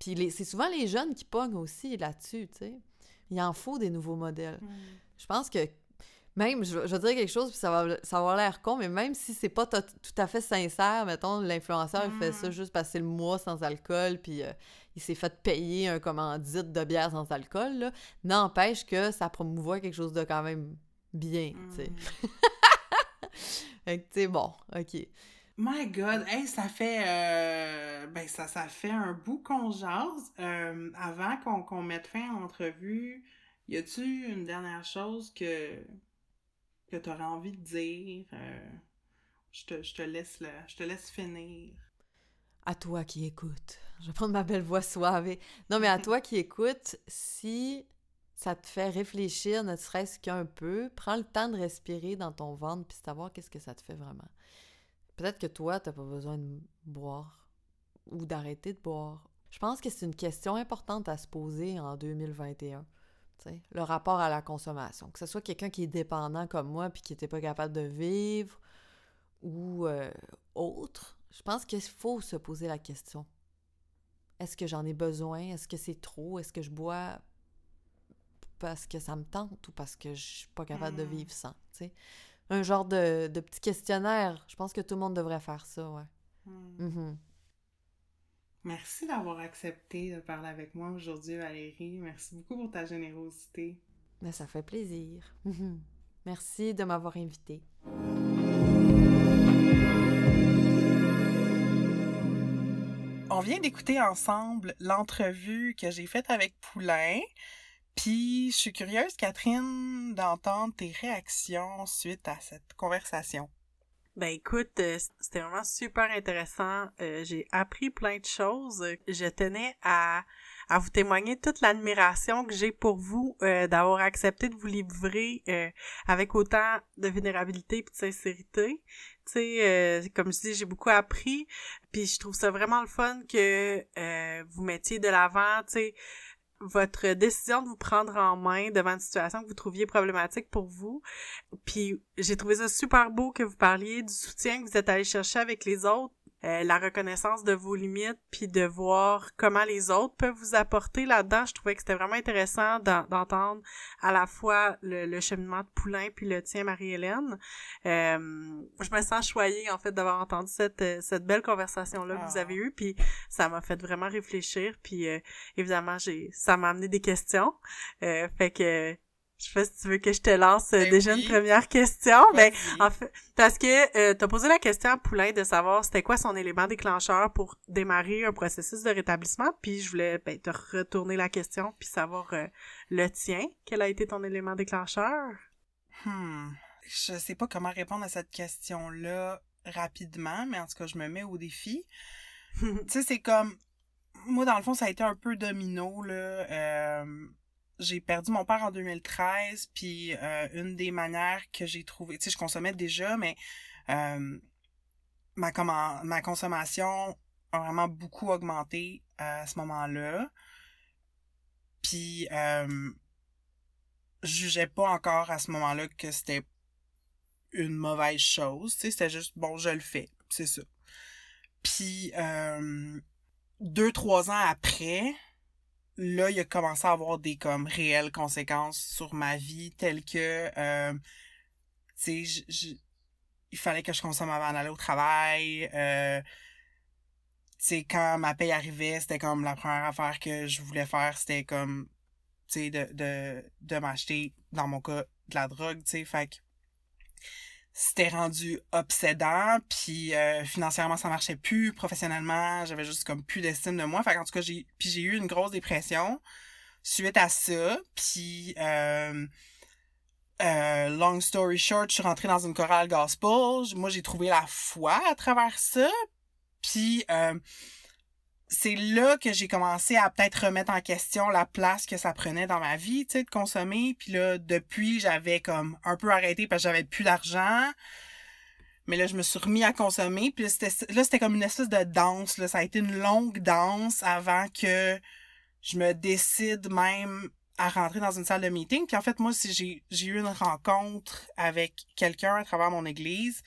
[0.00, 2.48] Puis c'est souvent les jeunes qui pognent aussi là-dessus.
[3.30, 4.58] Il en faut des nouveaux modèles.
[4.60, 4.68] Mm.
[5.18, 5.68] Je pense que
[6.34, 8.88] même, je, je vais dire quelque chose, puis ça va, ça va l'air con, mais
[8.88, 9.82] même si c'est pas tout
[10.16, 12.52] à fait sincère, mettons, l'influenceur, il fait ça Mm.
[12.52, 14.52] juste parce que c'est le mois sans alcool, puis euh,
[14.98, 17.92] il s'est fait payer un commandite de bière sans alcool, là,
[18.24, 20.76] n'empêche que ça promouvoit quelque chose de quand même
[21.14, 21.90] bien, tu sais.
[21.90, 22.28] Mm.
[23.84, 24.96] Fait que, tu sais, bon, OK.
[25.56, 30.32] My God, hey, ça fait euh, ben ça, ça fait un bout qu'on jase.
[30.40, 33.24] Euh, avant qu'on qu'on mette fin à l'entrevue,
[33.68, 35.84] y a-tu une dernière chose que
[36.88, 38.26] que t'aurais envie de dire?
[38.32, 38.70] Euh,
[39.52, 41.72] je te, je te laisse le, je te laisse finir.
[42.66, 43.78] À toi qui écoutes.
[44.00, 45.36] Je vais prendre ma belle voix suave.
[45.70, 47.86] Non, mais à toi qui écoutes, si
[48.34, 52.54] ça te fait réfléchir, ne serait-ce qu'un peu, prends le temps de respirer dans ton
[52.54, 54.28] ventre puis savoir qu'est-ce que ça te fait vraiment.
[55.16, 57.48] Peut-être que toi, t'as pas besoin de boire
[58.10, 59.28] ou d'arrêter de boire.
[59.50, 62.86] Je pense que c'est une question importante à se poser en 2021.
[63.38, 65.10] tu sais, Le rapport à la consommation.
[65.10, 67.80] Que ce soit quelqu'un qui est dépendant comme moi puis qui n'était pas capable de
[67.80, 68.60] vivre
[69.42, 70.10] ou euh,
[70.54, 73.26] autre, je pense qu'il faut se poser la question.
[74.40, 75.40] Est-ce que j'en ai besoin?
[75.40, 76.38] Est-ce que c'est trop?
[76.38, 77.20] Est-ce que je bois
[78.58, 81.08] parce que ça me tente ou parce que je suis pas capable de Mm.
[81.10, 81.54] vivre sans?
[82.50, 84.44] Un genre de, de petit questionnaire.
[84.48, 86.02] Je pense que tout le monde devrait faire ça, ouais.
[86.46, 86.76] Hmm.
[86.86, 87.18] Mhm.
[88.64, 91.98] Merci d'avoir accepté de parler avec moi aujourd'hui, Valérie.
[92.00, 93.80] Merci beaucoup pour ta générosité.
[94.22, 95.34] Mais ça fait plaisir.
[96.26, 97.62] Merci de m'avoir invité.
[103.38, 107.20] On vient d'écouter ensemble l'entrevue que j'ai faite avec Poulain.
[107.94, 113.48] Puis je suis curieuse, Catherine, d'entendre tes réactions suite à cette conversation.
[114.16, 116.88] Ben écoute, euh, c'était vraiment super intéressant.
[117.00, 118.84] Euh, j'ai appris plein de choses.
[119.06, 120.24] Je tenais à,
[120.68, 125.44] à vous témoigner toute l'admiration que j'ai pour vous euh, d'avoir accepté de vous livrer
[126.08, 128.82] avec autant de vulnérabilité et de sincérité.
[129.26, 131.46] Tu sais, comme je dis, j'ai beaucoup appris.
[131.92, 135.94] Puis je trouve ça vraiment le fun que euh, vous mettiez de l'avant, tu sais,
[136.60, 140.66] votre décision de vous prendre en main devant une situation que vous trouviez problématique pour
[140.66, 141.02] vous.
[141.64, 145.04] Puis j'ai trouvé ça super beau que vous parliez du soutien que vous êtes allé
[145.04, 149.90] chercher avec les autres, euh, la reconnaissance de vos limites, puis de voir comment les
[149.90, 151.44] autres peuvent vous apporter là-dedans.
[151.46, 153.60] Je trouvais que c'était vraiment intéressant d'en- d'entendre
[154.00, 157.38] à la fois le, le cheminement de Poulain puis le tien, Marie-Hélène.
[157.86, 162.24] Euh, je me sens choyée, en fait, d'avoir entendu cette, euh, cette belle conversation-là que
[162.30, 162.40] vous Ah.
[162.42, 162.94] avez eue, puis
[163.28, 165.18] ça m'a fait vraiment réfléchir, puis euh,
[165.56, 167.52] évidemment, j'ai ça m'a amené des questions.
[168.02, 168.96] Euh, fait que
[169.38, 171.22] je sais pas si tu veux que je te lance euh, Ben déjà oui.
[171.22, 172.24] une première question.
[172.34, 176.02] Ben, en fait, parce que euh, t'as posé la question à Poulain de savoir c'était
[176.02, 180.50] quoi son élément déclencheur pour démarrer un processus de rétablissement, puis je voulais ben, te
[180.50, 182.46] retourner la question puis savoir euh,
[182.90, 185.30] le tien, quel a été ton élément déclencheur?
[186.04, 186.50] Hmm.
[186.82, 191.06] Je sais pas comment répondre à cette question-là rapidement, mais en tout cas, je me
[191.08, 191.84] mets au défi.
[192.60, 193.56] tu sais, c'est comme.
[194.26, 197.04] Moi, dans le fond, ça a été un peu domino, là.
[197.78, 202.18] J'ai perdu mon père en 2013, puis euh, une des manières que j'ai trouvé.
[202.18, 203.36] Tu sais, je consommais déjà, mais
[203.90, 204.38] euh,
[205.36, 207.16] ma, commen- ma consommation
[207.52, 210.28] a vraiment beaucoup augmenté à ce moment-là.
[211.82, 212.90] Puis, euh,
[214.22, 216.42] je jugeais pas encore à ce moment-là que c'était
[217.52, 218.74] une mauvaise chose.
[218.74, 220.08] Tu sais, c'était juste, bon, je le fais.
[220.28, 220.62] C'est ça.
[221.62, 223.00] Puis, euh,
[223.60, 225.14] deux, trois ans après,
[225.98, 230.50] là, il a commencé à avoir des, comme, réelles conséquences sur ma vie, telles que,
[230.56, 230.94] euh,
[232.02, 232.76] tu sais,
[233.50, 235.68] il fallait que je consomme avant d'aller au travail.
[235.74, 236.22] Euh,
[237.58, 241.16] tu sais, quand ma paye arrivait, c'était comme la première affaire que je voulais faire,
[241.18, 241.88] c'était comme,
[242.48, 246.28] tu sais, de, de, de m'acheter, dans mon cas, de la drogue, tu sais, fait
[246.28, 246.36] que
[247.80, 253.76] c'était rendu obsédant, puis euh, financièrement, ça marchait plus, professionnellement, j'avais juste comme plus d'estime
[253.76, 256.20] de moi, fait qu'en tout cas, j'ai, puis j'ai eu une grosse dépression
[256.82, 259.26] suite à ça, puis euh,
[260.42, 263.76] euh, long story short, je suis rentrée dans une chorale gospel.
[263.76, 265.88] Moi, j'ai trouvé la foi à travers ça.
[266.60, 267.38] Puis, euh,
[268.48, 272.46] c'est là que j'ai commencé à peut-être remettre en question la place que ça prenait
[272.46, 273.94] dans ma vie, tu sais, de consommer.
[273.98, 277.70] Puis là, depuis, j'avais comme un peu arrêté parce que j'avais plus d'argent.
[278.86, 280.32] Mais là, je me suis remis à consommer.
[280.34, 282.38] Puis là, c'était, là, c'était comme une espèce de danse.
[282.38, 282.48] Là.
[282.48, 284.98] Ça a été une longue danse avant que
[285.60, 287.28] je me décide même
[287.58, 288.86] à rentrer dans une salle de meeting.
[288.86, 292.86] Puis en fait, moi, si j'ai, j'ai eu une rencontre avec quelqu'un à travers mon
[292.86, 293.42] église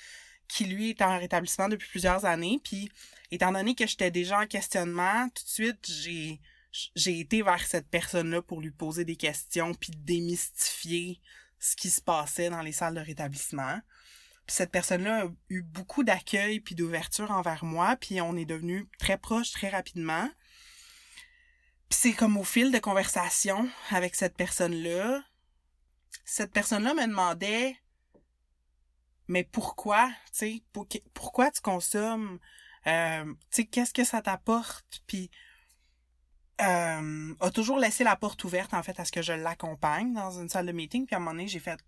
[0.48, 2.60] qui, lui, est en rétablissement depuis plusieurs années.
[2.64, 2.92] Puis,
[3.32, 6.42] étant donné que j'étais déjà en questionnement, tout de suite, j'ai,
[6.96, 11.20] j'ai été vers cette personne-là pour lui poser des questions puis démystifier
[11.60, 13.80] ce qui se passait dans les salles de rétablissement.
[14.48, 18.88] Puis cette personne-là a eu beaucoup d'accueil puis d'ouverture envers moi, puis on est devenu
[19.00, 20.30] très proches très rapidement.
[21.90, 25.24] Puis c'est comme au fil de conversation avec cette personne-là,
[26.26, 27.78] cette personne-là me demandait
[29.28, 30.64] mais pourquoi, tu sais,
[31.14, 32.38] pourquoi tu consommes,
[32.88, 35.30] euh, tu sais, qu'est-ce que ça t'apporte, puis
[36.62, 40.32] euh, a toujours laissé la porte ouverte en fait à ce que je l'accompagne dans
[40.40, 41.80] une salle de meeting, puis à un moment donné j'ai fait,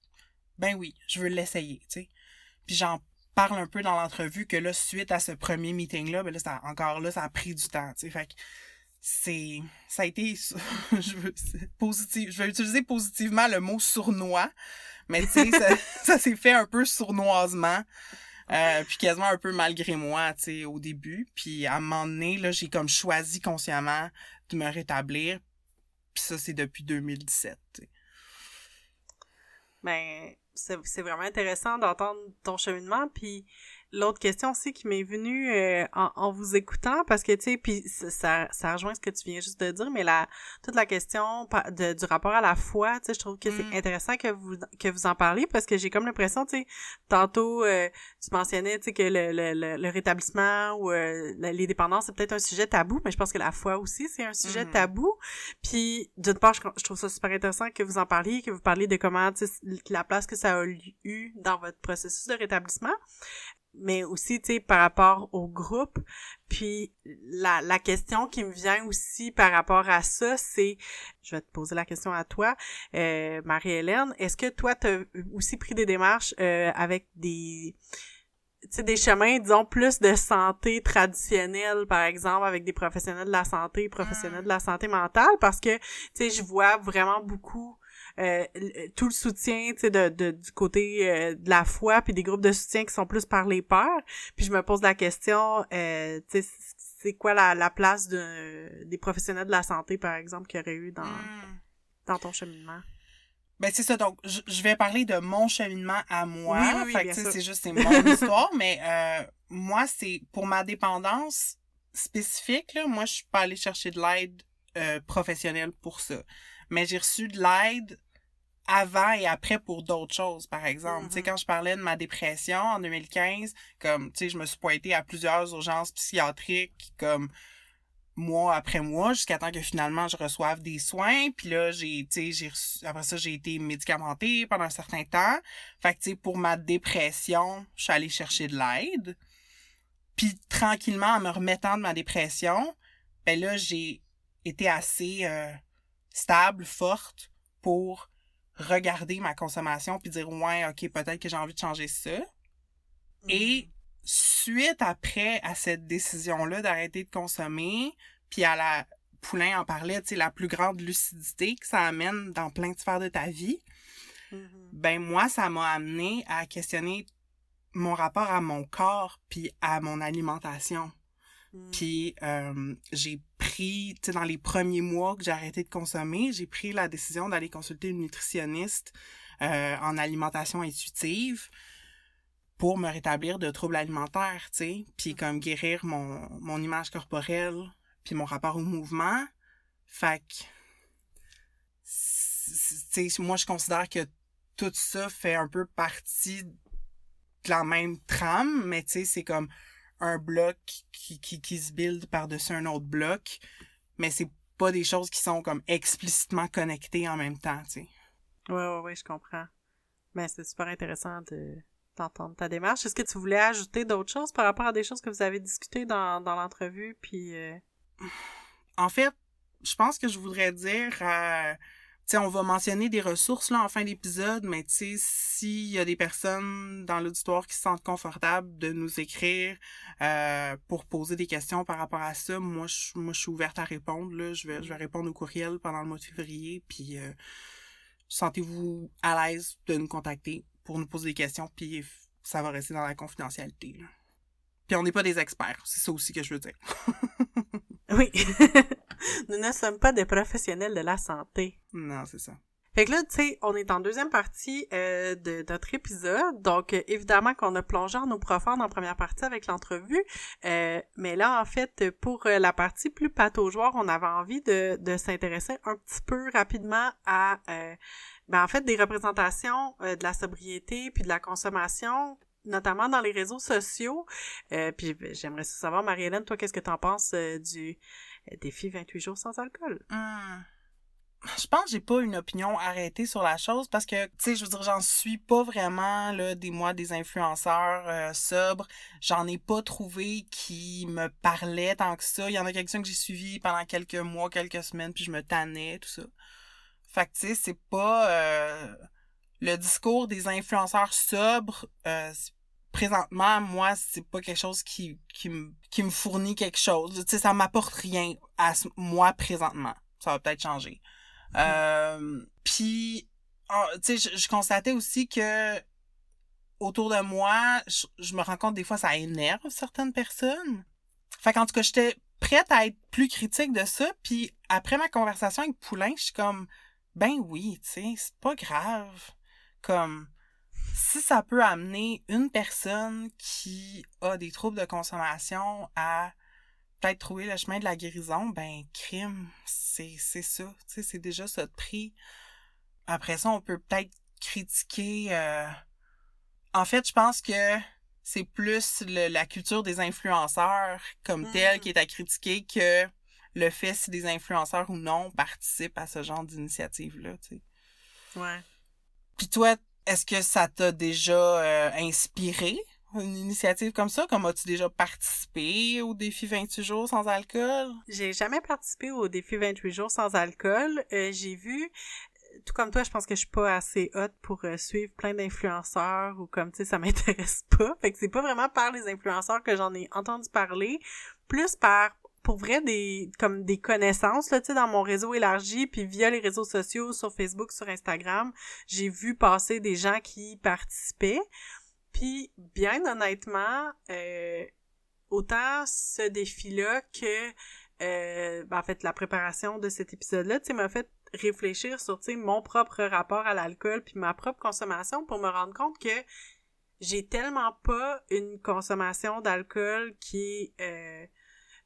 [0.58, 2.10] ben oui, je veux l'essayer, tu sais,
[2.66, 3.02] puis j'en
[3.36, 6.40] parle un peu dans l'entrevue que là suite à ce premier meeting là, ben là
[6.40, 8.34] ça, encore là ça a pris du temps, tu sais, fait que
[9.02, 10.36] c'est ça a été
[10.92, 11.34] je veux
[11.78, 14.50] positif je vais utiliser positivement le mot sournois
[15.10, 17.84] mais tu sais ça, ça s'est fait un peu sournoisement
[18.52, 21.28] euh, puis quasiment un peu malgré moi tu sais au début.
[21.36, 24.10] Puis à un moment donné là j'ai comme choisi consciemment
[24.50, 25.40] de me rétablir.
[26.14, 27.90] Puis ça c'est depuis 2017 t'sais.
[29.82, 33.08] ben c'est vraiment intéressant d'entendre ton cheminement.
[33.10, 33.46] Puis
[33.94, 37.58] l'autre question aussi qui m'est venue euh, en, en, vous écoutant parce que tu sais
[37.58, 40.28] puis ça, ça rejoint ce que tu viens juste de dire mais la
[40.64, 43.64] toute la question de, du rapport à la foi tu sais je trouve que c'est
[43.64, 43.74] mm.
[43.74, 46.66] intéressant que vous que vous en parliez parce que j'ai comme l'impression tu sais
[47.08, 47.88] tantôt euh,
[48.22, 52.34] tu mentionnais tu sais que le, le, le, rétablissement ou euh, les dépendances c'est peut-être
[52.34, 54.72] un sujet tabou mais je pense que la foi aussi c'est un sujet mm.
[54.72, 55.18] tabou
[55.62, 58.60] puis d'une part je, je, trouve ça super intéressant que vous en parliez que vous
[58.60, 59.54] parliez de comment tu sais
[59.90, 62.94] la place que ça a eu dans votre processus de rétablissement
[63.76, 66.00] mais aussi, tu sais, par rapport au groupe.
[66.50, 70.78] Puis la, la question qui me vient aussi par rapport à ça, c'est,
[71.24, 72.56] je vais te poser la question à toi,
[72.96, 75.00] euh, Marie-Hélène, est-ce que toi, tu as
[75.34, 77.76] aussi pris des démarches euh, avec des
[78.62, 83.32] tu sais, des chemins, disons, plus de santé traditionnelle, par exemple, avec des professionnels de
[83.32, 87.78] la santé, professionnels de la santé mentale, parce que, tu sais, je vois vraiment beaucoup
[88.20, 88.46] euh,
[88.96, 92.22] tout le soutien tu sais de, de, du côté euh, de la foi puis des
[92.22, 94.02] groupes de soutien qui sont plus par les pères
[94.36, 98.84] puis je me pose la question euh, tu sais c'est quoi la, la place de
[98.86, 101.60] des professionnels de la santé par exemple qu'il y aurait eu dans hmm.
[102.06, 102.82] dans ton cheminement?
[103.60, 103.98] Ben c'est ça.
[103.98, 106.60] Donc je vais parler de mon cheminement à moi.
[106.86, 108.50] Oui, oui, c'est juste c'est mon histoire.
[108.58, 111.56] Mais euh, moi c'est pour ma dépendance
[111.94, 114.42] spécifique là moi je suis pas allée chercher de l'aide
[114.76, 116.24] euh, professionnelle pour ça.
[116.70, 118.00] Mais j'ai reçu de l'aide
[118.68, 121.08] avant et après pour d'autres choses, par exemple.
[121.08, 121.26] Tu sais, mm-hmm.
[121.26, 124.94] quand je parlais de ma dépression en 2015, comme, tu sais, je me suis pointée
[124.94, 127.30] à plusieurs urgences psychiatriques, comme,
[128.16, 131.32] mois après mois, jusqu'à temps que finalement je reçoive des soins.
[131.32, 135.04] Puis là, j'ai, tu sais, j'ai reçu, après ça, j'ai été médicamentée pendant un certain
[135.04, 135.38] temps.
[135.82, 139.18] Fait que, tu sais, pour ma dépression, je suis allée chercher de l'aide.
[140.16, 142.76] Puis tranquillement, en me remettant de ma dépression,
[143.26, 144.02] ben là, j'ai
[144.46, 145.52] été assez euh,
[146.14, 148.10] stable, forte pour
[148.56, 152.22] regarder ma consommation puis dire ouais ok peut-être que j'ai envie de changer ça
[153.28, 153.72] et mm.
[154.04, 157.94] suite après à cette décision là d'arrêter de consommer
[158.30, 158.86] puis à la
[159.22, 162.80] Poulain en parlait tu sais la plus grande lucidité que ça amène dans plein de
[162.80, 163.60] sphères de ta vie
[164.32, 164.70] mm-hmm.
[164.72, 167.08] ben moi ça m'a amené à questionner
[167.74, 170.92] mon rapport à mon corps puis à mon alimentation
[171.54, 171.72] Mm.
[171.72, 176.32] Puis euh, j'ai pris, tu sais, dans les premiers mois que j'ai arrêté de consommer,
[176.32, 178.94] j'ai pris la décision d'aller consulter une nutritionniste
[179.42, 181.50] euh, en alimentation intuitive
[182.58, 185.16] pour me rétablir de troubles alimentaires, tu sais, puis mm.
[185.16, 187.62] comme guérir mon, mon image corporelle,
[188.04, 189.26] puis mon rapport au mouvement.
[189.86, 190.44] Fait que,
[192.94, 194.06] tu sais, moi, je considère que
[194.56, 199.50] tout ça fait un peu partie de la même trame, mais tu sais, c'est comme
[200.04, 200.58] un bloc
[200.92, 203.40] qui, qui, qui se build par-dessus un autre bloc,
[203.98, 207.88] mais c'est pas des choses qui sont comme explicitement connectées en même temps, tu sais.
[208.50, 209.46] Ouais, ouais, ouais, je comprends.
[210.14, 211.58] Mais c'est super intéressant de
[211.96, 212.88] d'entendre ta démarche.
[212.88, 215.40] Est-ce que tu voulais ajouter d'autres choses par rapport à des choses que vous avez
[215.40, 217.36] discutées dans, dans l'entrevue, puis...
[217.36, 217.56] Euh?
[218.78, 219.14] En fait,
[219.62, 220.92] je pense que je voudrais dire...
[221.02, 221.54] Euh,
[222.18, 225.86] on va mentionner des ressources là en fin d'épisode, mais tu sais, s'il y a
[225.86, 229.58] des personnes dans l'auditoire qui se sentent confortables de nous écrire
[230.02, 234.14] euh, pour poser des questions par rapport à ça, moi je suis ouverte à répondre
[234.16, 237.12] là, je vais répondre au courriel pendant le mois de février, puis euh,
[238.08, 241.84] sentez-vous à l'aise de nous contacter pour nous poser des questions, puis
[242.24, 243.76] ça va rester dans la confidentialité.
[244.68, 246.58] Puis on n'est pas des experts, c'est ça aussi que je veux dire.
[247.90, 248.12] oui.
[249.30, 251.60] Nous ne sommes pas des professionnels de la santé.
[251.74, 252.34] Non, c'est ça.
[252.76, 256.74] Fait que là, tu sais, on est en deuxième partie euh, de notre épisode, donc
[256.74, 260.04] euh, évidemment qu'on a plongé en eau profonde en première partie avec l'entrevue,
[260.46, 264.98] euh, mais là, en fait, pour la partie plus pataugeoire, on avait envie de, de
[264.98, 267.40] s'intéresser un petit peu rapidement à,
[268.28, 273.12] ben, en fait, des représentations de la sobriété puis de la consommation notamment dans les
[273.12, 274.06] réseaux sociaux.
[274.50, 277.78] puis ben, j'aimerais savoir, Marie-Hélène, toi, qu'est-ce que t'en penses du
[278.42, 279.84] défi 28 jours sans alcool?
[279.92, 280.44] Hum
[281.38, 284.36] je pense que j'ai pas une opinion arrêtée sur la chose parce que, tu sais,
[284.36, 288.68] je veux dire, j'en suis pas vraiment, là, des mois des influenceurs euh, sobres.
[289.02, 292.30] J'en ai pas trouvé qui me parlaient tant que ça.
[292.30, 295.12] Il y en a quelques-uns que j'ai suivis pendant quelques mois, quelques semaines, puis je
[295.12, 296.04] me tannais, tout ça.
[296.90, 298.10] Fait que, tu sais, c'est pas...
[298.10, 298.76] Euh,
[299.40, 302.14] le discours des influenceurs sobres, euh,
[302.74, 307.06] présentement, moi, c'est pas quelque chose qui, qui, me, qui me fournit quelque chose.
[307.06, 309.76] Tu sais, ça m'apporte rien à moi présentement.
[310.00, 310.82] Ça va peut-être changer.
[311.38, 313.08] Euh, puis,
[313.84, 315.58] tu sais, je, constatais aussi que
[316.60, 320.66] autour de moi, je, me rends compte des fois ça énerve certaines personnes.
[321.20, 323.92] Fait qu'en tout cas, j'étais prête à être plus critique de ça.
[324.02, 326.48] Puis après ma conversation avec Poulain, je suis comme,
[326.96, 329.12] ben oui, tu sais, c'est pas grave.
[329.62, 330.08] Comme,
[330.74, 336.12] si ça peut amener une personne qui a des troubles de consommation à
[336.80, 341.00] peut-être trouver le chemin de la guérison, ben crime, c'est c'est ça, tu sais, c'est
[341.00, 341.94] déjà ça de prix.
[342.88, 345.08] Après ça, on peut peut-être critiquer.
[345.16, 345.48] Euh,
[346.54, 347.60] en fait, je pense que
[348.04, 351.72] c'est plus la culture des influenceurs comme telle qui mm.
[351.72, 352.90] est à critiquer que
[353.36, 357.42] le fait si des influenceurs ou non participent à ce genre d'initiative-là, tu
[358.16, 358.20] sais.
[358.20, 358.42] Ouais.
[359.18, 359.56] Puis toi,
[359.86, 362.58] est-ce que ça t'a déjà euh, inspiré
[362.96, 364.06] une initiative comme ça?
[364.08, 367.72] Comme as-tu déjà participé au défi 28 jours sans alcool?
[367.88, 370.84] J'ai jamais participé au défi 28 jours sans alcool.
[370.94, 371.72] Euh, j'ai vu
[372.46, 375.14] tout comme toi, je pense que je suis pas assez hot pour euh, suivre plein
[375.14, 377.76] d'influenceurs ou comme tu sais, ça m'intéresse pas.
[377.82, 380.80] Fait que c'est pas vraiment par les influenceurs que j'en ai entendu parler,
[381.28, 381.92] plus par
[382.24, 386.10] pour vrai des comme des connaissances là, tu sais dans mon réseau élargi puis via
[386.10, 388.32] les réseaux sociaux sur Facebook, sur Instagram,
[388.68, 391.22] j'ai vu passer des gens qui participaient.
[391.94, 394.46] Puis, bien honnêtement, euh,
[395.10, 397.30] autant ce défi-là que,
[397.82, 402.00] euh, ben, en fait, la préparation de cet épisode-là, tu sais, m'a fait réfléchir sur,
[402.00, 405.78] tu sais, mon propre rapport à l'alcool puis ma propre consommation pour me rendre compte
[405.78, 406.04] que
[406.82, 410.62] j'ai tellement pas une consommation d'alcool qui est...
[410.62, 411.08] Euh,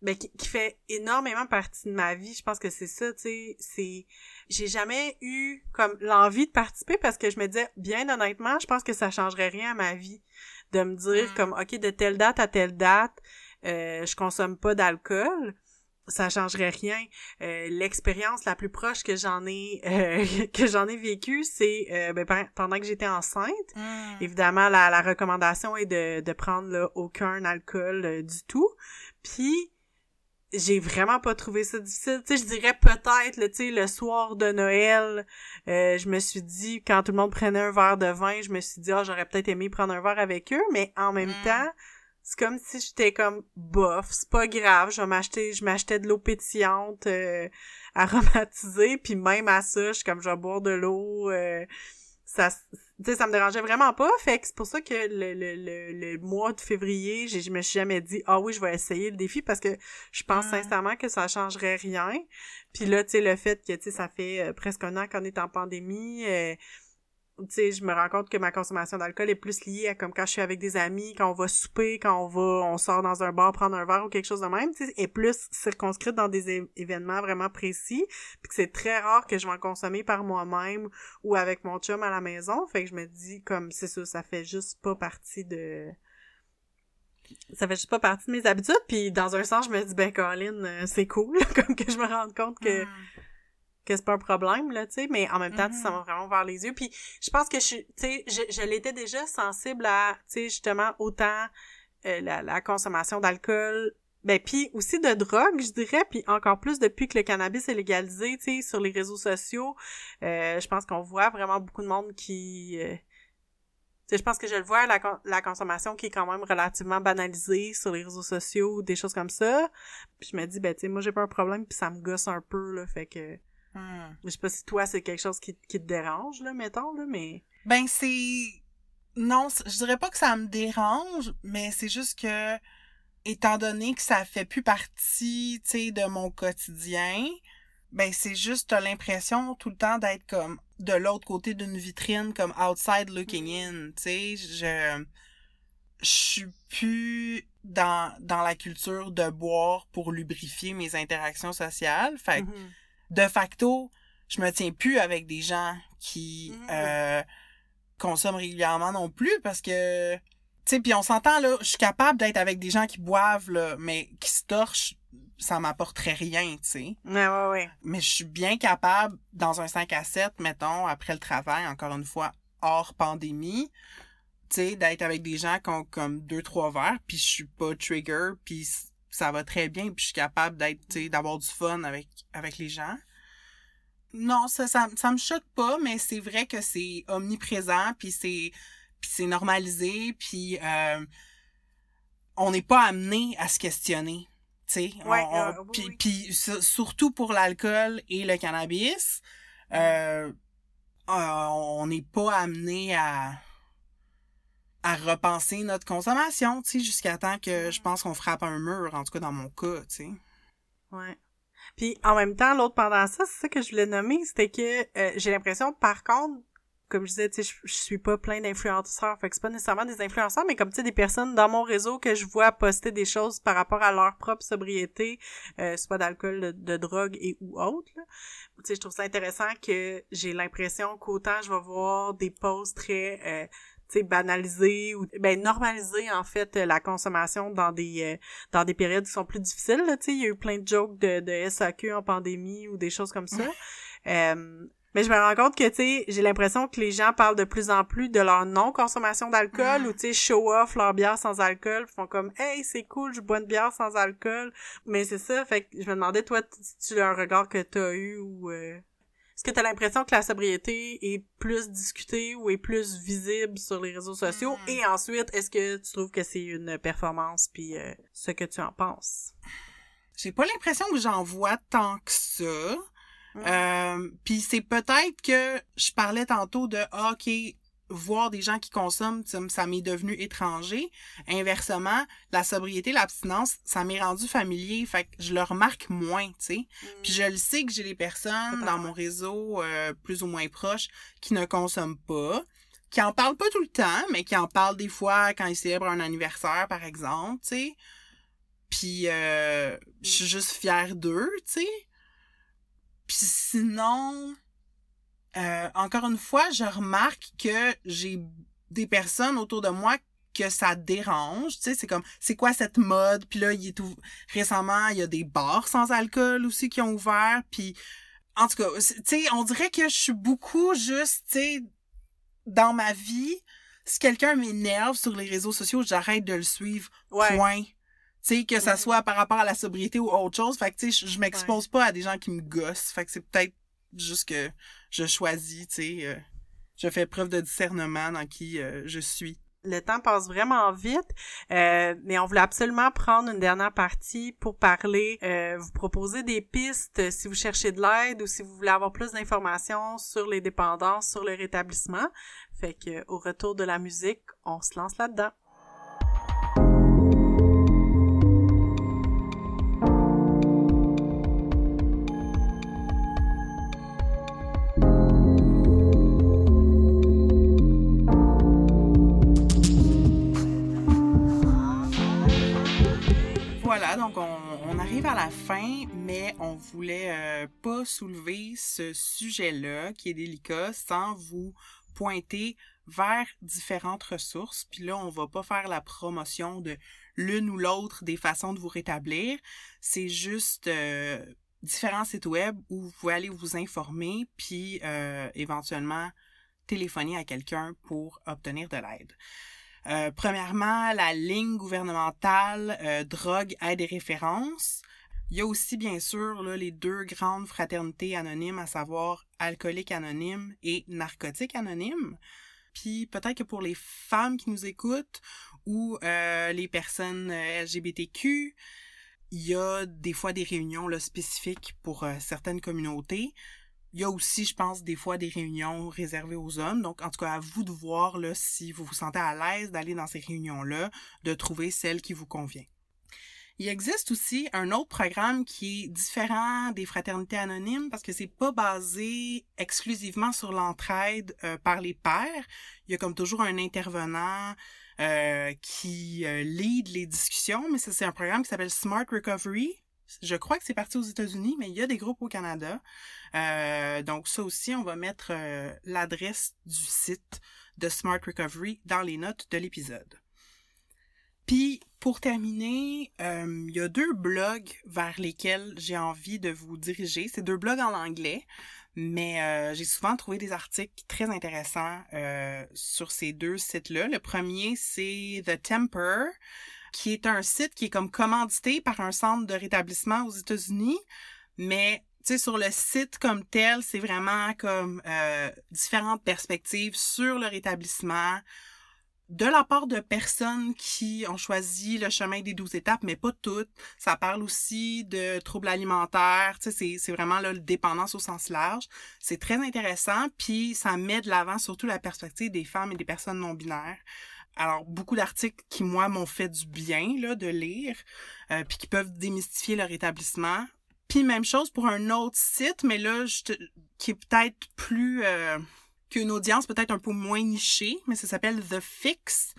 [0.01, 2.33] ben, qui, fait énormément partie de ma vie.
[2.33, 4.05] Je pense que c'est ça, tu sais, c'est
[4.49, 8.67] j'ai jamais eu comme l'envie de participer parce que je me disais bien honnêtement, je
[8.67, 10.21] pense que ça changerait rien à ma vie
[10.71, 11.33] de me dire mm.
[11.35, 13.17] comme OK de telle date à telle date,
[13.65, 15.55] euh, je consomme pas d'alcool.
[16.09, 17.03] Ça changerait rien.
[17.41, 22.13] Euh, l'expérience la plus proche que j'en ai euh, que j'en ai vécue, c'est euh,
[22.13, 23.75] ben, pendant que j'étais enceinte.
[23.75, 24.21] Mm.
[24.21, 28.69] Évidemment, la, la recommandation est de, de prendre là, aucun alcool du tout.
[29.21, 29.71] Puis
[30.53, 32.23] j'ai vraiment pas trouvé ça difficile.
[32.25, 35.25] Tu sais, je dirais peut-être, tu sais, le soir de Noël,
[35.67, 38.49] euh, je me suis dit, quand tout le monde prenait un verre de vin, je
[38.49, 41.29] me suis dit, ah, j'aurais peut-être aimé prendre un verre avec eux, mais en même
[41.29, 41.43] mm.
[41.43, 41.71] temps,
[42.23, 46.17] c'est comme si j'étais comme bof, c'est pas grave, je m'acheter, je m'achetais de l'eau
[46.17, 47.47] pétillante euh,
[47.95, 51.31] aromatisée, puis même à ça, je suis comme je vais boire de l'eau.
[51.31, 51.65] Euh,
[52.25, 52.49] ça
[53.03, 54.09] tu ça me dérangeait vraiment pas.
[54.19, 57.79] Fait que c'est pour ça que le, le, le, mois de février je me suis
[57.79, 59.77] jamais dit ah oui je vais essayer le défi parce que
[60.11, 62.13] je pense sincèrement que ça changerait rien.
[62.73, 65.07] Puis là tu sais le fait que tu sais ça fait euh, presque un an
[65.07, 66.55] qu'on est en pandémie euh,
[67.49, 70.25] sais, je me rends compte que ma consommation d'alcool est plus liée à comme quand
[70.25, 73.23] je suis avec des amis, quand on va souper, quand on va, on sort dans
[73.23, 76.15] un bar prendre un verre ou quelque chose de même, tu sais, est plus circonscrite
[76.15, 78.05] dans des événements vraiment précis,
[78.41, 80.89] puis que c'est très rare que je vais en consommer par moi-même
[81.23, 84.05] ou avec mon chum à la maison, fait que je me dis comme c'est ça,
[84.05, 85.91] ça fait juste pas partie de
[87.51, 89.93] ça fait juste pas partie de mes habitudes puis dans un sens je me dis
[89.93, 92.87] ben Colin euh, c'est cool comme que je me rends compte que hmm
[93.87, 96.03] que c'est pas un problème là tu sais mais en même temps ça m'a mm-hmm.
[96.03, 99.25] vraiment ouvert les yeux puis je pense que je tu sais je, je l'étais déjà
[99.25, 101.45] sensible à tu sais justement autant
[102.05, 106.79] euh, la, la consommation d'alcool ben puis aussi de drogue je dirais puis encore plus
[106.79, 109.75] depuis que le cannabis est légalisé tu sais sur les réseaux sociaux
[110.23, 112.95] euh, je pense qu'on voit vraiment beaucoup de monde qui euh,
[114.07, 116.41] tu sais, je pense que je le vois, la, la consommation qui est quand même
[116.41, 119.69] relativement banalisée sur les réseaux sociaux, des choses comme ça.
[120.17, 121.99] Puis je me dis, ben, tu sais, moi, j'ai pas un problème, puis ça me
[121.99, 123.37] gosse un peu, là, fait que...
[123.77, 124.15] Hmm.
[124.23, 127.05] Je sais pas si toi, c'est quelque chose qui, qui te dérange, là, mettons, là,
[127.07, 127.43] mais...
[127.65, 128.45] Ben, c'est...
[129.15, 132.57] Non, je dirais pas que ça me dérange, mais c'est juste que
[133.25, 137.25] étant donné que ça fait plus partie, tu sais, de mon quotidien,
[137.91, 142.33] ben c'est juste t'as l'impression tout le temps d'être comme de l'autre côté d'une vitrine,
[142.33, 145.03] comme outside looking in, tu sais, je
[146.01, 152.43] je suis plus dans dans la culture de boire pour lubrifier mes interactions sociales, fait
[152.43, 152.71] que, Mhm.
[153.09, 153.91] De facto,
[154.27, 156.67] je me tiens plus avec des gens qui Mhm.
[156.71, 157.23] euh,
[157.97, 160.21] consomment régulièrement non plus parce que tu
[160.65, 163.75] sais puis on s'entend là, je suis capable d'être avec des gens qui boivent là,
[163.79, 164.95] mais qui se torchent,
[165.39, 166.95] ça m'apporterait rien, tu sais.
[167.05, 167.69] Ouais, ouais, ouais.
[167.83, 171.93] Mais je suis bien capable dans un 5 à 7 mettons après le travail encore
[171.93, 172.31] une fois
[172.61, 173.71] hors pandémie,
[174.49, 177.45] tu sais d'être avec des gens qui ont comme deux trois verres puis je suis
[177.45, 178.67] pas trigger puis
[179.17, 182.07] ça va très bien puis je suis capable d'être tu sais d'avoir du fun avec
[182.33, 182.97] avec les gens.
[184.13, 188.51] Non, ça, ça, ça me choque pas, mais c'est vrai que c'est omniprésent, puis c'est
[189.01, 191.05] puis c'est normalisé, puis euh,
[192.35, 194.27] on n'est pas amené à se questionner,
[194.67, 194.93] tu sais.
[195.05, 195.95] Ouais, euh, oui, puis, oui.
[195.97, 199.21] puis su- surtout pour l'alcool et le cannabis,
[199.73, 200.31] euh,
[201.09, 203.33] euh, on n'est pas amené à
[204.83, 208.93] à repenser notre consommation, tu sais, jusqu'à temps que je pense qu'on frappe un mur,
[208.93, 210.09] en tout cas dans mon cas, tu sais.
[210.91, 211.17] Ouais.
[211.75, 214.81] Puis en même temps, l'autre pendant ça, c'est ça que je voulais nommer, c'était que
[214.97, 216.39] euh, j'ai l'impression, par contre,
[216.89, 219.49] comme je disais, tu sais, je, je suis pas plein d'influenceurs, fait que c'est pas
[219.49, 222.51] nécessairement des influenceurs, mais comme tu sais, des personnes dans mon réseau que je vois
[222.51, 225.19] poster des choses par rapport à leur propre sobriété,
[225.59, 227.91] euh, soit d'alcool, de, drogue et ou autre.
[227.93, 228.01] Tu
[228.63, 233.19] sais, je trouve ça intéressant que j'ai l'impression qu'autant je vais voir des posts très
[233.25, 233.47] euh,
[233.89, 238.17] tu sais banalisés ou ben normaliser en fait la consommation dans des euh,
[238.51, 239.83] dans des périodes qui sont plus difficiles.
[239.85, 242.67] là, Tu sais, il y a eu plein de jokes de, de SAQ en pandémie
[242.67, 243.43] ou des choses comme ça.
[244.07, 244.65] Euh,
[244.95, 247.43] mais je me rends compte que, tu sais, j'ai l'impression que les gens parlent de
[247.43, 251.39] plus en plus de leur non-consommation d'alcool ou, tu sais, show off leur bière sans
[251.39, 254.51] alcool, font comme «Hey, c'est cool, je bois une bière sans alcool.»
[254.85, 257.91] Mais c'est ça, fait que je me demandais, toi, tu as un regard que t'as
[257.93, 258.49] eu ou...
[258.49, 258.79] euh,
[259.37, 263.79] Est-ce que t'as l'impression que la sobriété est plus discutée ou est plus visible sur
[263.79, 264.57] les réseaux sociaux?
[264.65, 264.69] Mm.
[264.69, 268.61] Et ensuite, est-ce que tu trouves que c'est une performance, puis euh, ce que tu
[268.61, 269.33] en penses?
[270.17, 272.77] J'ai pas l'impression que j'en vois tant que ça.
[273.35, 273.43] Mm.
[273.45, 277.31] Euh, Puis c'est peut-être que je parlais tantôt de ah, ok
[277.89, 280.91] voir des gens qui consomment ça m'est devenu étranger.
[281.27, 286.33] Inversement la sobriété l'abstinence ça m'est rendu familier fait que je le remarque moins tu
[286.39, 286.67] sais.
[287.03, 290.47] Puis je le sais que j'ai des personnes dans mon réseau euh, plus ou moins
[290.47, 290.87] proches
[291.21, 292.43] qui ne consomment pas
[292.89, 295.55] qui en parlent pas tout le temps mais qui en parlent des fois quand ils
[295.55, 297.75] célèbrent un anniversaire par exemple tu sais.
[298.69, 301.87] Puis euh, je suis juste fière d'eux tu sais.
[303.07, 304.35] Puis sinon,
[305.37, 308.19] euh, encore une fois, je remarque que j'ai
[308.71, 309.97] des personnes autour de moi
[310.33, 313.25] que ça dérange, tu sais, c'est comme, c'est quoi cette mode?
[313.25, 313.95] Puis là, il est tout...
[314.33, 317.75] récemment, il y a des bars sans alcool aussi qui ont ouvert, puis
[318.35, 321.63] en tout cas, tu sais, on dirait que je suis beaucoup juste, tu sais,
[322.45, 323.35] dans ma vie,
[323.83, 327.35] si quelqu'un m'énerve sur les réseaux sociaux, j'arrête de le suivre, Ouais.
[327.35, 327.61] point.
[328.23, 328.77] Tu sais, que ça Mhm.
[328.79, 330.57] soit par rapport à la sobriété ou autre chose.
[330.57, 332.91] Fait que, tu sais, je, je m'expose pas à des gens qui me gossent.
[332.91, 333.53] Fait que c'est peut-être
[333.95, 334.49] juste que
[334.91, 336.05] je choisis, tu sais.
[336.05, 336.15] euh,
[336.77, 339.39] je fais preuve de discernement dans qui euh, je suis.
[339.63, 341.09] le temps passe vraiment vite,
[341.51, 346.41] euh, mais on voulait absolument prendre une dernière partie pour parler, euh, vous proposer des
[346.41, 350.39] pistes si vous cherchez de l'aide ou si vous voulez avoir plus d'informations sur les
[350.39, 352.07] dépendances, sur le rétablissement.
[352.61, 355.31] Fait que au retour de la musique, on se lance là-dedans.
[374.07, 380.09] Donc on, arrive à la fin, mais on voulait euh, pas soulever ce sujet-là qui
[380.09, 381.53] est délicat sans vous
[381.93, 382.55] pointer
[382.85, 384.63] vers différentes ressources.
[384.65, 386.77] Puis là, on va pas faire la promotion de
[387.17, 389.39] l'une ou l'autre des façons de vous rétablir.
[389.81, 391.25] C'est juste euh,
[391.61, 396.09] différents sites web où vous pouvez aller vous informer, puis euh, éventuellement
[396.65, 399.11] téléphoner à quelqu'un pour obtenir de l'aide.
[399.89, 404.81] Euh, premièrement, la ligne gouvernementale euh, drogue, aide et référence.
[405.31, 410.53] Il y a aussi, bien sûr, les deux grandes fraternités anonymes, à savoir Alcooliques Anonymes
[410.61, 412.17] et Narcotiques Anonymes.
[412.73, 415.21] Puis peut-être que pour les femmes qui nous écoutent
[415.65, 418.55] ou euh, les personnes LGBTQ,
[419.31, 423.33] il y a des fois des réunions spécifiques pour certaines communautés.
[423.97, 426.83] Il y a aussi, je pense, des fois des réunions réservées aux hommes.
[426.83, 429.71] Donc, en tout cas, à vous de voir là, si vous vous sentez à l'aise
[429.71, 430.91] d'aller dans ces réunions-là,
[431.23, 432.65] de trouver celle qui vous convient.
[433.57, 438.27] Il existe aussi un autre programme qui est différent des fraternités anonymes parce que c'est
[438.27, 442.45] pas basé exclusivement sur l'entraide euh, par les pairs.
[442.87, 444.53] Il y a comme toujours un intervenant
[444.99, 449.73] euh, qui euh, lead les discussions, mais c'est un programme qui s'appelle Smart Recovery.
[450.21, 452.81] Je crois que c'est parti aux États-Unis, mais il y a des groupes au Canada.
[454.03, 455.31] donc ça aussi, on va mettre
[455.83, 457.41] l'adresse du site
[457.77, 460.19] de Smart Recovery dans les notes de l'épisode.
[461.47, 466.77] Puis, pour terminer, euh, il y a deux blogs vers lesquels j'ai envie de vous
[466.77, 467.27] diriger.
[467.33, 468.45] C'est deux blogs en anglais,
[468.95, 474.07] mais euh, j'ai souvent trouvé des articles très intéressants euh, sur ces deux sites-là.
[474.07, 476.25] Le premier, c'est The Temper,
[476.91, 480.99] qui est un site qui est comme commandité par un centre de rétablissement aux États-Unis,
[481.57, 485.01] mais sur le site comme tel, c'est vraiment comme
[485.71, 488.39] différentes perspectives sur le rétablissement,
[489.29, 493.33] de la part de personnes qui ont choisi le chemin des douze étapes, mais pas
[493.41, 493.69] toutes.
[493.97, 498.87] Ça parle aussi de troubles alimentaires, sais, c'est vraiment là, le dépendance au sens large.
[499.19, 503.03] C'est très intéressant, puis ça met de l'avant surtout la perspective des femmes et des
[503.03, 503.99] personnes non binaires.
[504.57, 507.95] Alors, beaucoup d'articles qui, moi, m'ont fait du bien là, de lire,
[508.51, 510.65] euh, puis qui peuvent démystifier leur établissement.
[511.07, 513.53] Puis même chose pour un autre site, mais là, je
[513.97, 515.23] qui est peut-être plus...
[515.23, 515.57] Euh,
[516.09, 519.53] qu'une audience peut-être un peu moins nichée, mais ça s'appelle The Fix.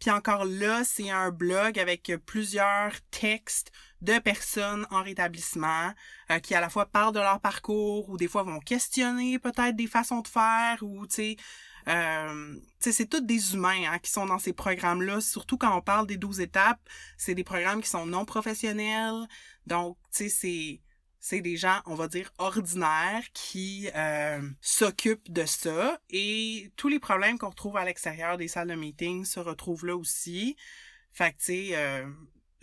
[0.00, 3.70] Puis encore là, c'est un blog avec plusieurs textes
[4.02, 5.92] de personnes en rétablissement
[6.30, 9.76] euh, qui à la fois parlent de leur parcours ou des fois vont questionner peut-être
[9.76, 11.36] des façons de faire ou tu sais
[11.88, 16.06] euh, c'est tous des humains hein, qui sont dans ces programmes-là, surtout quand on parle
[16.06, 16.80] des 12 étapes,
[17.16, 19.26] c'est des programmes qui sont non professionnels.
[19.66, 20.80] Donc, tu sais, c'est
[21.24, 25.98] c'est des gens, on va dire, ordinaires qui euh, s'occupent de ça.
[26.10, 29.96] Et tous les problèmes qu'on retrouve à l'extérieur des salles de meeting se retrouvent là
[29.96, 30.54] aussi.
[31.12, 32.06] Fait que, tu sais, euh,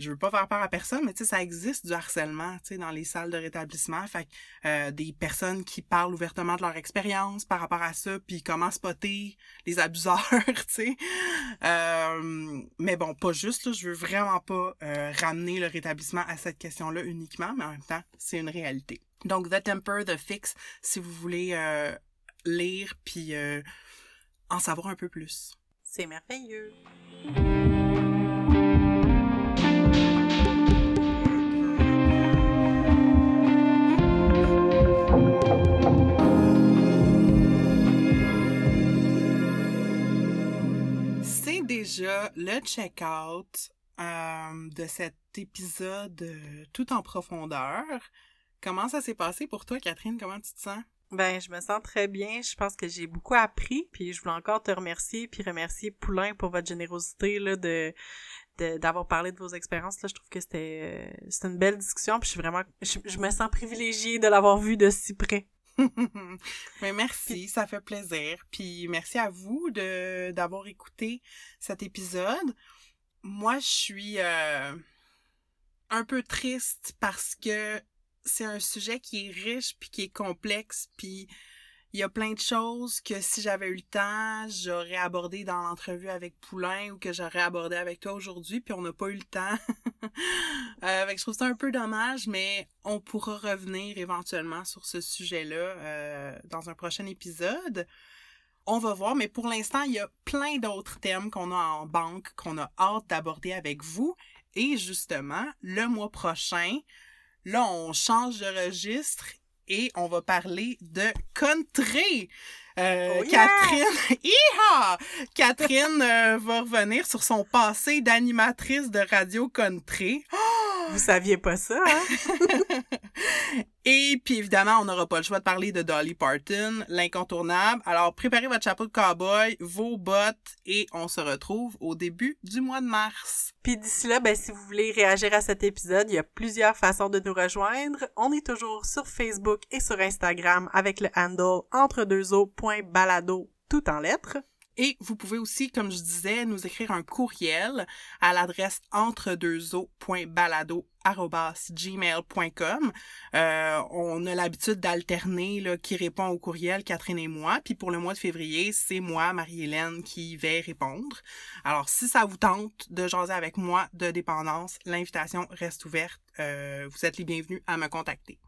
[0.02, 2.70] je veux pas faire peur à personne, mais tu sais, ça existe du harcèlement, tu
[2.70, 4.06] sais, dans les salles de rétablissement.
[4.08, 4.28] Fait
[4.66, 8.72] euh, des personnes qui parlent ouvertement de leur expérience par rapport à ça, puis comment
[8.72, 10.98] spotter les abuseurs, tu sais.
[11.64, 16.38] Euh, mais bon, pas juste, là, je veux vraiment pas euh, ramener le rétablissement à
[16.38, 19.02] cette question-là uniquement, mais en même temps, c'est une réalité.
[19.26, 21.56] Donc, The Temper, The Fix, si vous voulez
[22.44, 23.36] lire puis
[24.50, 25.54] en savoir un peu plus.
[25.84, 26.74] C'est merveilleux.
[41.72, 43.70] Déjà le check-out
[44.02, 47.86] euh, de cet épisode euh, tout en profondeur.
[48.62, 50.18] Comment ça s'est passé pour toi, Catherine?
[50.20, 50.84] Comment tu te sens?
[51.12, 52.42] Ben, je me sens très bien.
[52.42, 56.34] Je pense que j'ai beaucoup appris, puis je voulais encore te remercier, puis remercier Poulain
[56.36, 57.94] pour votre générosité là de
[58.80, 62.28] d'avoir parlé de vos expériences là je trouve que c'était euh, une belle discussion puis
[62.28, 65.48] je suis vraiment je me sens privilégiée de l'avoir vu de si près
[66.82, 68.44] Mais merci, ça fait plaisir.
[68.52, 71.22] Puis merci à vous de d'avoir écouté
[71.60, 72.56] cet épisode.
[73.24, 74.76] Moi, je suis euh,
[75.90, 77.82] un peu triste parce que
[78.24, 81.28] c'est un sujet qui est riche puis qui est complexe puis
[81.94, 85.62] il y a plein de choses que si j'avais eu le temps, j'aurais abordé dans
[85.62, 89.16] l'entrevue avec Poulain ou que j'aurais abordé avec toi aujourd'hui, puis on n'a pas eu
[89.16, 89.58] le temps.
[90.84, 95.56] euh, je trouve ça un peu dommage, mais on pourra revenir éventuellement sur ce sujet-là
[95.56, 97.86] euh, dans un prochain épisode.
[98.66, 101.88] On va voir, mais pour l'instant, il y a plein d'autres thèmes qu'on a en
[101.88, 104.16] banque, qu'on a hâte d'aborder avec vous.
[104.56, 106.78] Et justement, le mois prochain,
[107.44, 109.26] là, on change de registre
[109.72, 112.30] et on va parler de country.
[112.78, 114.18] Euh, oh Catherine,
[115.36, 120.24] Catherine euh, va revenir sur son passé d'animatrice de radio country.
[120.92, 122.82] Vous saviez pas ça, hein?
[123.86, 127.82] Et puis évidemment, on n'aura pas le choix de parler de Dolly Parton, l'incontournable.
[127.86, 132.62] Alors préparez votre chapeau de cowboy, vos bottes et on se retrouve au début du
[132.62, 133.54] mois de mars.
[133.64, 136.78] Puis d'ici là, ben, si vous voulez réagir à cet épisode, il y a plusieurs
[136.78, 138.06] façons de nous rejoindre.
[138.18, 142.22] On est toujours sur Facebook et sur Instagram avec le handle entre deux
[142.84, 144.38] balado tout en lettres.
[144.84, 147.86] Et vous pouvez aussi, comme je disais, nous écrire un courriel
[148.20, 149.36] à l'adresse entre
[151.70, 152.92] gmail.com.
[153.36, 157.60] Euh, on a l'habitude d'alterner qui répond au courriel, Catherine et moi.
[157.64, 161.22] Puis pour le mois de février, c'est moi, Marie-Hélène, qui vais répondre.
[161.64, 166.20] Alors, si ça vous tente de jaser avec moi de dépendance, l'invitation reste ouverte.
[166.40, 168.40] Euh, vous êtes les bienvenus à me contacter.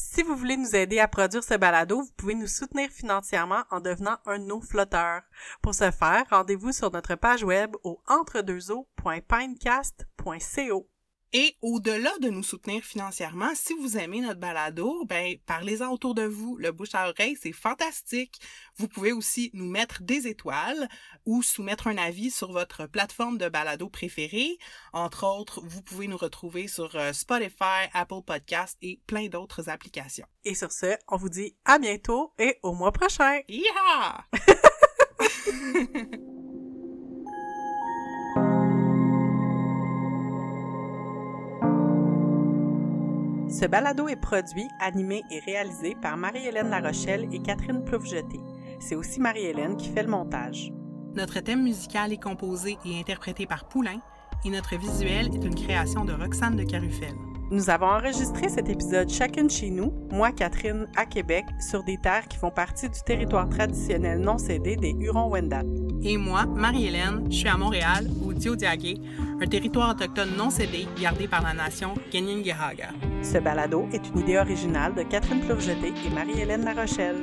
[0.00, 3.80] Si vous voulez nous aider à produire ce balado, vous pouvez nous soutenir financièrement en
[3.80, 5.22] devenant un no flotteur.
[5.60, 10.88] Pour ce faire, rendez-vous sur notre page web au entredeuxeaux.pinecast.co.
[11.34, 16.22] Et au-delà de nous soutenir financièrement, si vous aimez notre balado, ben parlez-en autour de
[16.22, 16.56] vous.
[16.56, 18.40] Le bouche à oreille, c'est fantastique.
[18.76, 20.88] Vous pouvez aussi nous mettre des étoiles
[21.26, 24.58] ou soumettre un avis sur votre plateforme de balado préférée.
[24.94, 30.26] Entre autres, vous pouvez nous retrouver sur euh, Spotify, Apple Podcasts et plein d'autres applications.
[30.44, 33.40] Et sur ce, on vous dit à bientôt et au mois prochain.
[33.48, 34.24] Yeah!
[43.58, 48.38] Ce balado est produit, animé et réalisé par Marie-Hélène Larochelle et Catherine Ploufjeté.
[48.78, 50.70] C'est aussi Marie-Hélène qui fait le montage.
[51.16, 54.00] Notre thème musical est composé et interprété par Poulain
[54.44, 57.16] et notre visuel est une création de Roxane de Carufel.
[57.50, 62.28] Nous avons enregistré cet épisode chacune chez nous, moi Catherine à Québec, sur des terres
[62.28, 65.62] qui font partie du territoire traditionnel non cédé des Hurons-Wendat.
[66.02, 69.00] Et moi, Marie-Hélène, je suis à Montréal, au Diodiagué,
[69.40, 72.90] un territoire autochtone non cédé gardé par la nation Keningehaga.
[73.22, 77.16] Ce balado est une idée originale de Catherine Plourgeté et Marie-Hélène Larochelle.